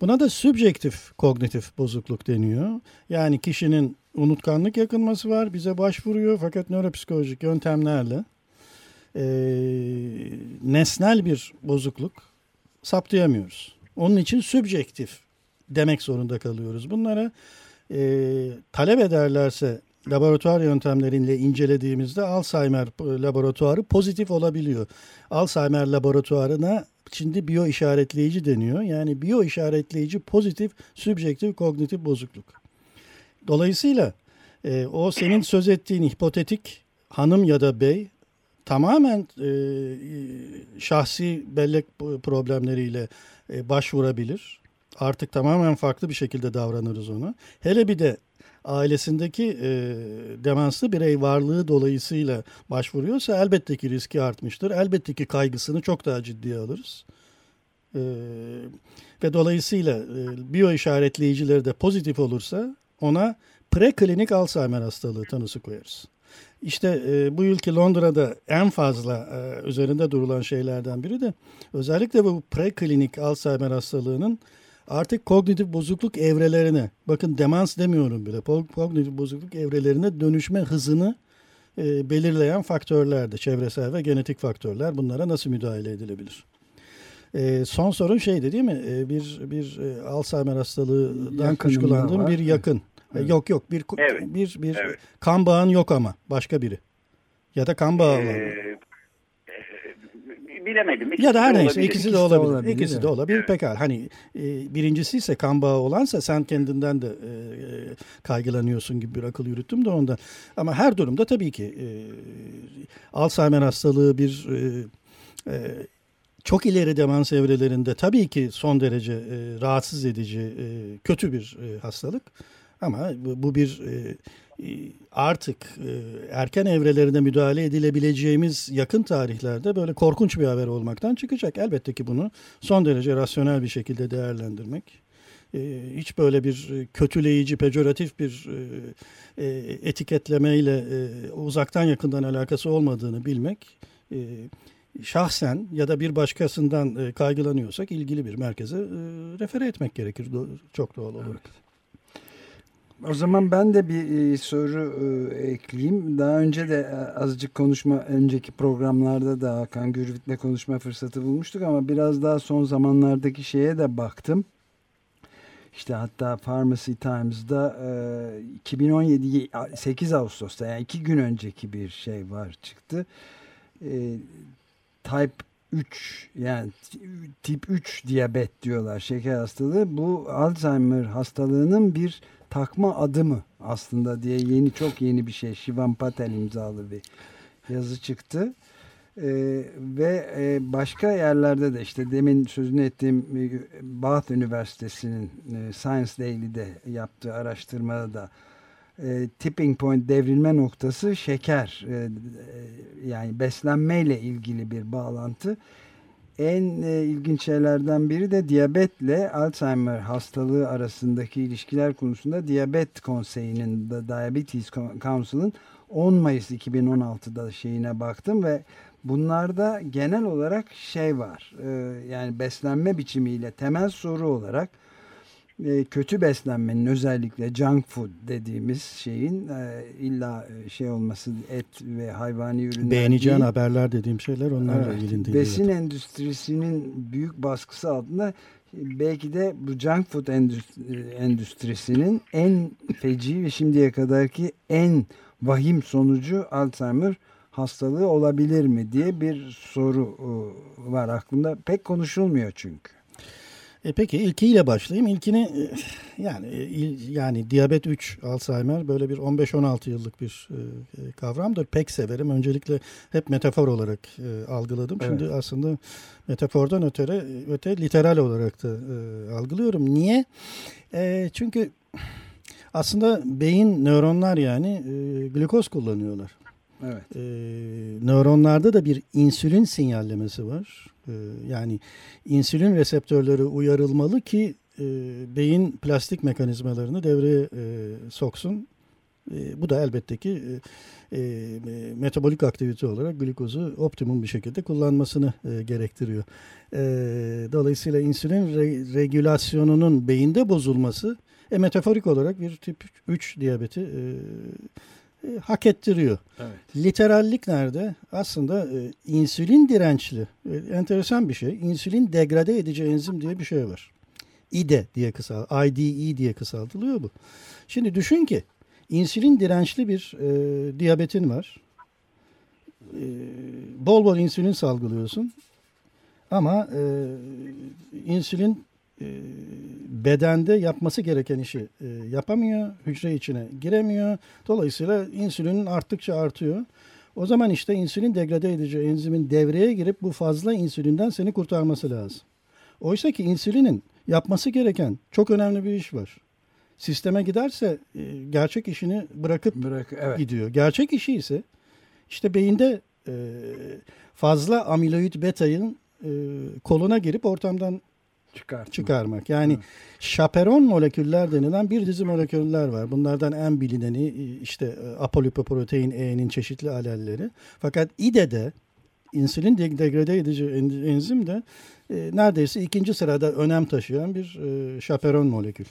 Buna 0.00 0.20
da 0.20 0.30
subjektif 0.30 1.12
kognitif 1.18 1.78
bozukluk 1.78 2.26
deniyor. 2.26 2.80
Yani 3.08 3.40
kişinin 3.40 3.96
unutkanlık 4.14 4.76
yakınması 4.76 5.30
var, 5.30 5.52
bize 5.52 5.78
başvuruyor 5.78 6.38
fakat 6.40 6.70
nöropsikolojik 6.70 7.42
yöntemlerle 7.42 8.24
e, 9.16 9.22
nesnel 10.62 11.24
bir 11.24 11.52
bozukluk 11.62 12.12
saptayamıyoruz. 12.82 13.74
Onun 13.96 14.16
için 14.16 14.40
subjektif 14.40 15.20
demek 15.68 16.02
zorunda 16.02 16.38
kalıyoruz. 16.38 16.90
Bunlara 16.90 17.32
e, 17.90 18.00
talep 18.72 19.00
ederlerse 19.00 19.80
laboratuvar 20.08 20.60
yöntemleriyle 20.60 21.36
incelediğimizde 21.36 22.22
Alzheimer 22.22 22.88
laboratuvarı 23.00 23.82
pozitif 23.82 24.30
olabiliyor. 24.30 24.86
Alzheimer 25.30 25.86
laboratuvarına 25.86 26.84
şimdi 27.12 27.48
biyo 27.48 27.66
işaretleyici 27.66 28.44
deniyor. 28.44 28.82
Yani 28.82 29.22
biyo 29.22 29.42
işaretleyici 29.42 30.18
pozitif 30.18 30.72
subjektif 30.94 31.56
kognitif 31.56 32.04
bozukluk. 32.04 32.44
Dolayısıyla 33.48 34.12
e, 34.64 34.86
o 34.86 35.10
senin 35.10 35.40
söz 35.40 35.68
ettiğin 35.68 36.02
hipotetik 36.02 36.82
hanım 37.08 37.44
ya 37.44 37.60
da 37.60 37.80
bey 37.80 38.08
tamamen 38.64 39.28
e, 39.40 39.50
şahsi 40.78 41.44
bellek 41.46 41.98
problemleriyle 41.98 43.08
e, 43.52 43.68
başvurabilir. 43.68 44.60
Artık 44.98 45.32
tamamen 45.32 45.74
farklı 45.74 46.08
bir 46.08 46.14
şekilde 46.14 46.54
davranırız 46.54 47.10
onu. 47.10 47.34
Hele 47.60 47.88
bir 47.88 47.98
de 47.98 48.16
ailesindeki 48.64 49.58
e, 49.62 49.68
demanslı 50.44 50.92
birey 50.92 51.20
varlığı 51.20 51.68
dolayısıyla 51.68 52.42
başvuruyorsa 52.70 53.42
elbette 53.42 53.76
ki 53.76 53.90
riski 53.90 54.22
artmıştır. 54.22 54.70
Elbette 54.70 55.14
ki 55.14 55.26
kaygısını 55.26 55.80
çok 55.80 56.06
daha 56.06 56.22
ciddiye 56.22 56.56
alırız. 56.58 57.04
E, 57.94 58.00
ve 59.22 59.32
dolayısıyla 59.32 59.98
e, 59.98 60.52
biyo 60.52 60.72
işaretleyicileri 60.72 61.64
de 61.64 61.72
pozitif 61.72 62.18
olursa 62.18 62.76
ona 63.00 63.36
preklinik 63.70 64.32
Alzheimer 64.32 64.80
hastalığı 64.80 65.24
tanısı 65.24 65.60
koyarız. 65.60 66.04
İşte 66.62 67.02
e, 67.06 67.36
bu 67.38 67.44
ülke 67.44 67.72
Londra'da 67.72 68.34
en 68.48 68.70
fazla 68.70 69.28
e, 69.32 69.68
üzerinde 69.68 70.10
durulan 70.10 70.40
şeylerden 70.40 71.02
biri 71.02 71.20
de 71.20 71.34
özellikle 71.72 72.24
bu 72.24 72.42
preklinik 72.50 73.18
Alzheimer 73.18 73.70
hastalığının 73.70 74.38
artık 74.90 75.26
kognitif 75.26 75.66
bozukluk 75.66 76.18
evrelerine, 76.18 76.90
bakın 77.08 77.38
demans 77.38 77.78
demiyorum 77.78 78.26
bile, 78.26 78.40
kognitif 78.74 79.12
bozukluk 79.12 79.54
evrelerine 79.54 80.20
dönüşme 80.20 80.60
hızını 80.60 81.16
e, 81.78 82.10
belirleyen 82.10 82.62
faktörlerdi. 82.62 83.38
Çevresel 83.38 83.92
ve 83.92 84.02
genetik 84.02 84.38
faktörler. 84.38 84.96
Bunlara 84.96 85.28
nasıl 85.28 85.50
müdahale 85.50 85.92
edilebilir? 85.92 86.44
E, 87.34 87.64
son 87.64 87.90
sorun 87.90 88.18
şeydi 88.18 88.52
değil 88.52 88.64
mi? 88.64 88.82
E, 88.88 89.08
bir 89.08 89.40
bir 89.50 89.78
e, 89.78 90.02
Alzheimer 90.02 90.56
hastalığından 90.56 91.56
kuşkulandığım 91.56 92.26
bir 92.26 92.38
yakın. 92.38 92.82
Evet. 93.14 93.28
Yok 93.28 93.50
yok 93.50 93.70
bir 93.70 93.84
evet. 93.98 94.22
bir 94.22 94.56
bir 94.62 94.76
evet. 94.76 94.98
kan 95.20 95.46
bağın 95.46 95.68
yok 95.68 95.92
ama 95.92 96.14
başka 96.30 96.62
biri. 96.62 96.78
Ya 97.54 97.66
da 97.66 97.74
kan 97.74 97.98
bağı 97.98 98.18
ee, 98.18 98.69
bilemedim. 100.66 101.12
İkisi 101.12 101.26
ya 101.26 101.34
da 101.34 101.42
her 101.42 101.54
neyse 101.54 101.82
ikisi 101.82 102.12
de 102.12 102.16
olabilir. 102.16 102.48
De 102.48 102.54
olabilir 102.54 102.72
ikisi 102.72 103.02
de 103.02 103.06
olabilir. 103.06 103.38
Evet. 103.38 103.48
Pekala. 103.48 103.80
Hani 103.80 104.08
e, 104.36 104.74
birincisi 104.74 105.16
ise 105.16 105.34
kan 105.34 105.62
bağı 105.62 105.78
olansa 105.78 106.20
sen 106.20 106.44
kendinden 106.44 107.02
de 107.02 107.06
e, 107.06 107.30
kaygılanıyorsun 108.22 109.00
gibi 109.00 109.14
bir 109.14 109.22
akıl 109.22 109.46
yürüttüm 109.46 109.84
de 109.84 109.90
ondan. 109.90 110.18
Ama 110.56 110.74
her 110.74 110.96
durumda 110.96 111.24
tabii 111.24 111.50
ki 111.50 111.64
e, 111.64 111.86
Alzheimer 113.12 113.62
hastalığı 113.62 114.18
bir 114.18 114.46
e, 114.50 114.84
e, 115.46 115.56
çok 116.44 116.66
ileri 116.66 116.96
demans 116.96 117.32
evrelerinde 117.32 117.94
tabii 117.94 118.28
ki 118.28 118.48
son 118.52 118.80
derece 118.80 119.12
e, 119.12 119.60
rahatsız 119.60 120.04
edici, 120.04 120.40
e, 120.40 120.64
kötü 121.04 121.32
bir 121.32 121.58
e, 121.62 121.78
hastalık. 121.78 122.22
Ama 122.80 123.10
bu 123.24 123.54
bir 123.54 123.80
e, 123.86 124.16
e, 124.66 124.92
artık 125.12 125.56
e, 125.56 125.90
erken 126.30 126.66
evrelerine 126.66 127.20
müdahale 127.20 127.64
edilebileceğimiz 127.64 128.68
yakın 128.72 129.02
tarihlerde 129.02 129.76
böyle 129.76 129.92
korkunç 129.92 130.38
bir 130.38 130.44
haber 130.44 130.66
olmaktan 130.66 131.14
çıkacak. 131.14 131.58
Elbette 131.58 131.92
ki 131.92 132.06
bunu 132.06 132.30
son 132.60 132.84
derece 132.84 133.16
rasyonel 133.16 133.62
bir 133.62 133.68
şekilde 133.68 134.10
değerlendirmek. 134.10 135.10
Hiç 135.96 136.18
böyle 136.18 136.44
bir 136.44 136.86
kötüleyici, 136.94 137.56
pejoratif 137.56 138.18
bir 138.18 138.46
etiketlemeyle 139.82 140.84
uzaktan 141.32 141.84
yakından 141.84 142.22
alakası 142.22 142.70
olmadığını 142.70 143.24
bilmek 143.24 143.78
şahsen 145.02 145.68
ya 145.72 145.88
da 145.88 146.00
bir 146.00 146.16
başkasından 146.16 147.12
kaygılanıyorsak 147.12 147.92
ilgili 147.92 148.26
bir 148.26 148.34
merkeze 148.34 148.76
refere 149.40 149.66
etmek 149.66 149.94
gerekir 149.94 150.28
çok 150.72 150.96
doğal 150.96 151.14
olarak. 151.14 151.30
Evet. 151.30 151.69
O 153.08 153.14
zaman 153.14 153.50
ben 153.50 153.74
de 153.74 153.88
bir 153.88 154.32
e, 154.32 154.36
soru 154.36 155.34
e, 155.34 155.46
ekleyeyim. 155.50 156.18
Daha 156.18 156.38
önce 156.38 156.68
de 156.68 156.80
e, 156.80 157.18
azıcık 157.18 157.54
konuşma, 157.54 157.98
önceki 157.98 158.52
programlarda 158.52 159.40
da 159.40 159.56
Hakan 159.56 159.92
Gürvit'le 159.92 160.40
konuşma 160.40 160.78
fırsatı 160.78 161.22
bulmuştuk 161.22 161.62
ama 161.62 161.88
biraz 161.88 162.22
daha 162.22 162.38
son 162.38 162.64
zamanlardaki 162.64 163.44
şeye 163.44 163.78
de 163.78 163.96
baktım. 163.96 164.44
İşte 165.72 165.94
hatta 165.94 166.36
Pharmacy 166.36 166.92
Times'da 166.92 167.76
e, 167.82 168.40
2017 168.54 169.48
8 169.76 170.12
Ağustos'ta 170.12 170.66
yani 170.66 170.82
iki 170.82 171.02
gün 171.02 171.18
önceki 171.18 171.72
bir 171.72 171.88
şey 171.88 172.30
var 172.30 172.56
çıktı. 172.62 173.06
Type 175.04 175.32
3 175.72 176.28
yani 176.38 176.70
tip 177.42 177.70
3 177.70 178.06
diyabet 178.06 178.62
diyorlar 178.62 179.00
şeker 179.00 179.34
hastalığı. 179.34 179.96
Bu 179.96 180.26
Alzheimer 180.30 181.04
hastalığının 181.04 181.94
bir 181.94 182.20
takma 182.50 182.96
adı 182.96 183.24
mı 183.24 183.42
aslında 183.60 184.22
diye 184.22 184.38
yeni 184.38 184.72
çok 184.72 185.00
yeni 185.00 185.26
bir 185.26 185.32
şey 185.32 185.54
Shivan 185.54 185.94
Patel 185.94 186.32
imzalı 186.32 186.90
bir 186.90 187.02
yazı 187.68 188.00
çıktı. 188.00 188.54
Ee, 189.16 189.64
ve 189.76 190.30
e, 190.36 190.72
başka 190.72 191.12
yerlerde 191.12 191.74
de 191.74 191.82
işte 191.82 192.10
demin 192.10 192.44
sözünü 192.44 192.84
ettiğim 192.84 193.18
e, 193.36 193.50
Bath 193.82 194.30
Üniversitesi'nin 194.30 195.30
e, 195.56 195.72
Science 195.72 196.12
Daily'de 196.18 196.68
yaptığı 196.86 197.34
araştırmada 197.34 198.14
da 198.14 198.30
e, 199.02 199.28
tipping 199.38 199.78
point 199.78 200.08
devrilme 200.08 200.56
noktası 200.56 201.16
şeker 201.16 201.86
e, 201.88 201.94
e 201.94 202.08
yani 203.08 203.40
beslenmeyle 203.40 204.20
ilgili 204.20 204.70
bir 204.70 204.92
bağlantı 204.92 205.56
en 206.40 206.82
e, 206.82 207.02
ilginç 207.02 207.44
şeylerden 207.44 208.10
biri 208.10 208.30
de 208.30 208.48
diyabetle 208.48 209.32
Alzheimer 209.32 209.98
hastalığı 209.98 210.68
arasındaki 210.68 211.42
ilişkiler 211.42 211.94
konusunda 211.94 212.48
Diyabet 212.48 213.00
Konseyi'nin 213.00 213.90
Diabetes 213.90 214.70
Council'ın 215.00 215.52
10 215.88 216.14
Mayıs 216.14 216.50
2016'da 216.50 217.50
şeyine 217.50 218.00
baktım 218.00 218.44
ve 218.44 218.62
bunlarda 219.04 219.80
genel 219.90 220.24
olarak 220.24 220.72
şey 220.72 221.18
var. 221.18 221.54
E, 221.62 221.68
yani 222.08 222.38
beslenme 222.38 222.98
biçimiyle 222.98 223.50
temel 223.50 223.88
soru 223.88 224.28
olarak 224.28 224.68
e, 225.64 225.84
kötü 225.84 226.20
beslenmenin 226.20 226.86
özellikle 226.86 227.54
junk 227.54 227.88
food 227.88 228.10
dediğimiz 228.28 228.82
şeyin 228.82 229.48
e, 229.48 229.84
illa 229.98 230.48
e, 230.64 230.68
şey 230.68 230.90
olması 230.90 231.30
et 231.50 231.66
ve 231.82 232.10
hayvani 232.10 232.64
ürünler 232.64 232.90
Beğeneceğin 232.90 233.36
değil. 233.36 233.44
haberler 233.44 233.92
dediğim 233.92 234.20
şeyler 234.20 234.50
onlarla 234.50 234.86
evet, 234.86 235.02
ilgili 235.02 235.24
değil. 235.24 235.36
Besin 235.36 235.64
evet. 235.64 235.76
endüstrisinin 235.76 236.92
büyük 237.12 237.36
baskısı 237.36 237.90
altında 237.90 238.32
belki 238.72 239.32
de 239.32 239.54
bu 239.60 239.72
junk 239.72 240.10
food 240.10 240.26
endüstrisinin 241.18 242.20
en 242.32 242.70
feci 243.00 243.42
ve 243.42 243.50
şimdiye 243.50 243.92
kadarki 243.92 244.52
en 244.70 245.06
vahim 245.42 245.82
sonucu 245.82 246.46
Alzheimer 246.50 247.14
hastalığı 247.50 248.06
olabilir 248.08 248.66
mi 248.66 248.92
diye 248.92 249.20
bir 249.20 249.50
soru 249.50 250.18
var 250.78 251.08
aklımda. 251.08 251.56
Pek 251.66 251.84
konuşulmuyor 251.84 252.52
çünkü. 252.54 252.99
E 253.84 253.92
peki 253.92 254.16
ilkiyle 254.16 254.66
başlayayım. 254.66 255.06
İlkini 255.06 255.42
e, 255.42 255.70
yani 256.22 256.46
e, 256.46 256.64
il, 256.64 257.08
yani 257.08 257.50
diyabet 257.50 257.86
3 257.86 258.18
Alzheimer 258.22 258.88
böyle 258.88 259.08
bir 259.08 259.16
15-16 259.16 259.90
yıllık 259.90 260.20
bir 260.20 260.48
e, 260.50 261.12
kavramdır. 261.12 261.64
Pek 261.64 261.90
severim. 261.90 262.30
Öncelikle 262.30 262.80
hep 263.10 263.28
metafor 263.28 263.68
olarak 263.68 264.00
e, 264.18 264.52
algıladım. 264.52 264.98
Evet. 265.02 265.20
Şimdi 265.20 265.32
aslında 265.32 265.78
metafordan 266.28 266.82
öte 266.82 267.24
öte 267.50 267.76
literal 267.76 268.16
olarak 268.16 268.62
da 268.62 268.68
e, 268.68 269.30
algılıyorum. 269.34 269.94
Niye? 269.94 270.24
E, 270.94 271.30
çünkü 271.32 271.70
aslında 272.74 273.22
beyin 273.24 273.84
nöronlar 273.84 274.36
yani 274.36 274.68
e, 274.68 275.28
glikoz 275.28 275.68
kullanıyorlar. 275.68 276.30
Evet. 276.84 277.16
E, 277.16 277.20
nöronlarda 278.06 278.72
da 278.72 278.84
bir 278.84 279.02
insülin 279.12 279.64
sinyallemesi 279.64 280.46
var. 280.46 280.89
E, 281.08 281.12
yani 281.48 281.80
insülin 282.24 282.76
reseptörleri 282.76 283.44
uyarılmalı 283.44 284.20
ki 284.20 284.54
e, 284.78 284.84
beyin 285.36 285.72
plastik 285.72 286.22
mekanizmalarını 286.22 287.02
devreye 287.02 287.48
e, 287.56 287.94
soksun. 288.10 288.68
E, 289.34 289.60
bu 289.60 289.68
da 289.68 289.82
elbette 289.82 290.16
ki 290.16 290.42
metabolik 291.96 292.42
aktivite 292.42 292.86
olarak 292.86 293.20
glikozu 293.20 293.74
optimum 293.78 294.22
bir 294.22 294.28
şekilde 294.28 294.62
kullanmasını 294.62 295.32
gerektiriyor. 295.64 296.24
Dolayısıyla 297.52 298.00
insülin 298.00 298.54
re, 298.54 298.94
regülasyonunun 298.94 300.08
beyinde 300.08 300.48
bozulması 300.48 301.16
metaforik 301.50 302.06
olarak 302.06 302.40
bir 302.40 302.56
tip 302.56 302.84
3 303.08 303.40
diyabeti 303.40 303.86
e, 305.24 305.38
hak 305.38 305.66
ettiriyor. 305.66 306.18
Evet. 306.38 306.76
Literallik 306.76 307.48
nerede? 307.48 307.94
Aslında 308.12 308.66
e, 308.66 308.92
insülin 309.06 309.68
dirençli. 309.68 310.28
E, 310.50 310.56
enteresan 310.56 311.28
bir 311.28 311.34
şey. 311.34 311.58
İnsülin 311.62 312.12
degrade 312.12 312.58
edici 312.58 312.84
enzim 312.84 313.20
diye 313.20 313.38
bir 313.38 313.44
şey 313.44 313.68
var. 313.68 313.90
IDE 314.52 314.86
diye 314.94 315.12
kısal, 315.12 315.66
IDE 315.66 316.16
diye 316.16 316.32
kısaltılıyor 316.32 317.02
bu. 317.02 317.10
Şimdi 317.68 317.94
düşün 317.94 318.24
ki 318.24 318.44
insülin 318.88 319.40
dirençli 319.40 319.88
bir 319.88 320.14
e, 320.20 320.78
diyabetin 320.78 321.30
var. 321.30 321.56
E, 322.94 323.02
bol 323.78 324.04
bol 324.04 324.16
insülin 324.16 324.52
salgılıyorsun. 324.52 325.32
Ama 326.30 326.68
e, 326.74 327.06
insülin 328.06 328.64
bedende 329.88 330.54
yapması 330.54 331.02
gereken 331.02 331.38
işi 331.38 331.68
e, 331.80 331.86
yapamıyor. 331.86 332.72
Hücre 332.86 333.14
içine 333.14 333.46
giremiyor. 333.60 334.18
Dolayısıyla 334.48 335.04
insülinin 335.04 335.66
arttıkça 335.66 336.14
artıyor. 336.14 336.64
O 337.16 337.26
zaman 337.26 337.50
işte 337.50 337.74
insülin 337.74 338.14
degrade 338.14 338.52
edici 338.52 338.78
enzimin 338.78 339.30
devreye 339.30 339.72
girip 339.72 340.02
bu 340.02 340.12
fazla 340.12 340.54
insülinden 340.54 341.10
seni 341.10 341.32
kurtarması 341.32 341.90
lazım. 341.90 342.20
Oysa 342.80 343.10
ki 343.10 343.22
insülinin 343.22 343.82
yapması 344.06 344.50
gereken 344.50 344.98
çok 345.10 345.30
önemli 345.30 345.64
bir 345.64 345.70
iş 345.70 345.94
var. 345.94 346.16
Sisteme 346.78 347.22
giderse 347.22 347.78
e, 347.94 348.02
gerçek 348.30 348.68
işini 348.68 349.06
bırakıp 349.14 349.54
Bırak, 349.54 349.92
evet. 350.00 350.18
gidiyor. 350.18 350.48
Gerçek 350.48 350.92
işi 350.92 351.14
ise 351.14 351.42
işte 352.10 352.34
beyinde 352.34 352.80
e, 353.08 353.12
fazla 354.14 354.64
amiloid 354.64 355.14
beta'nın 355.22 355.76
e, 356.04 356.10
koluna 356.64 356.98
girip 356.98 357.26
ortamdan 357.26 357.80
Çıkartma. 358.34 358.72
çıkarmak. 358.72 359.28
Yani 359.28 359.52
evet. 359.52 359.64
şaperon 360.00 360.62
moleküller 360.62 361.32
denilen 361.32 361.70
bir 361.70 361.86
dizi 361.86 362.04
moleküller 362.04 362.68
var. 362.68 362.90
Bunlardan 362.90 363.32
en 363.32 363.60
bilineni 363.60 364.08
işte 364.42 364.76
apolipoprotein 364.98 365.90
E'nin 365.90 366.28
çeşitli 366.28 366.70
alelleri. 366.70 367.30
Fakat 367.58 367.88
İDE'de 367.98 368.52
insülin 369.12 369.58
degrade 369.58 370.18
edici 370.18 370.44
enzim 370.86 371.26
de 371.26 371.42
e, 371.90 372.10
neredeyse 372.12 372.62
ikinci 372.62 372.94
sırada 372.94 373.32
önem 373.32 373.64
taşıyan 373.64 374.14
bir 374.14 374.38
e, 374.42 374.80
şaperon 374.80 375.26
molekül. 375.26 375.66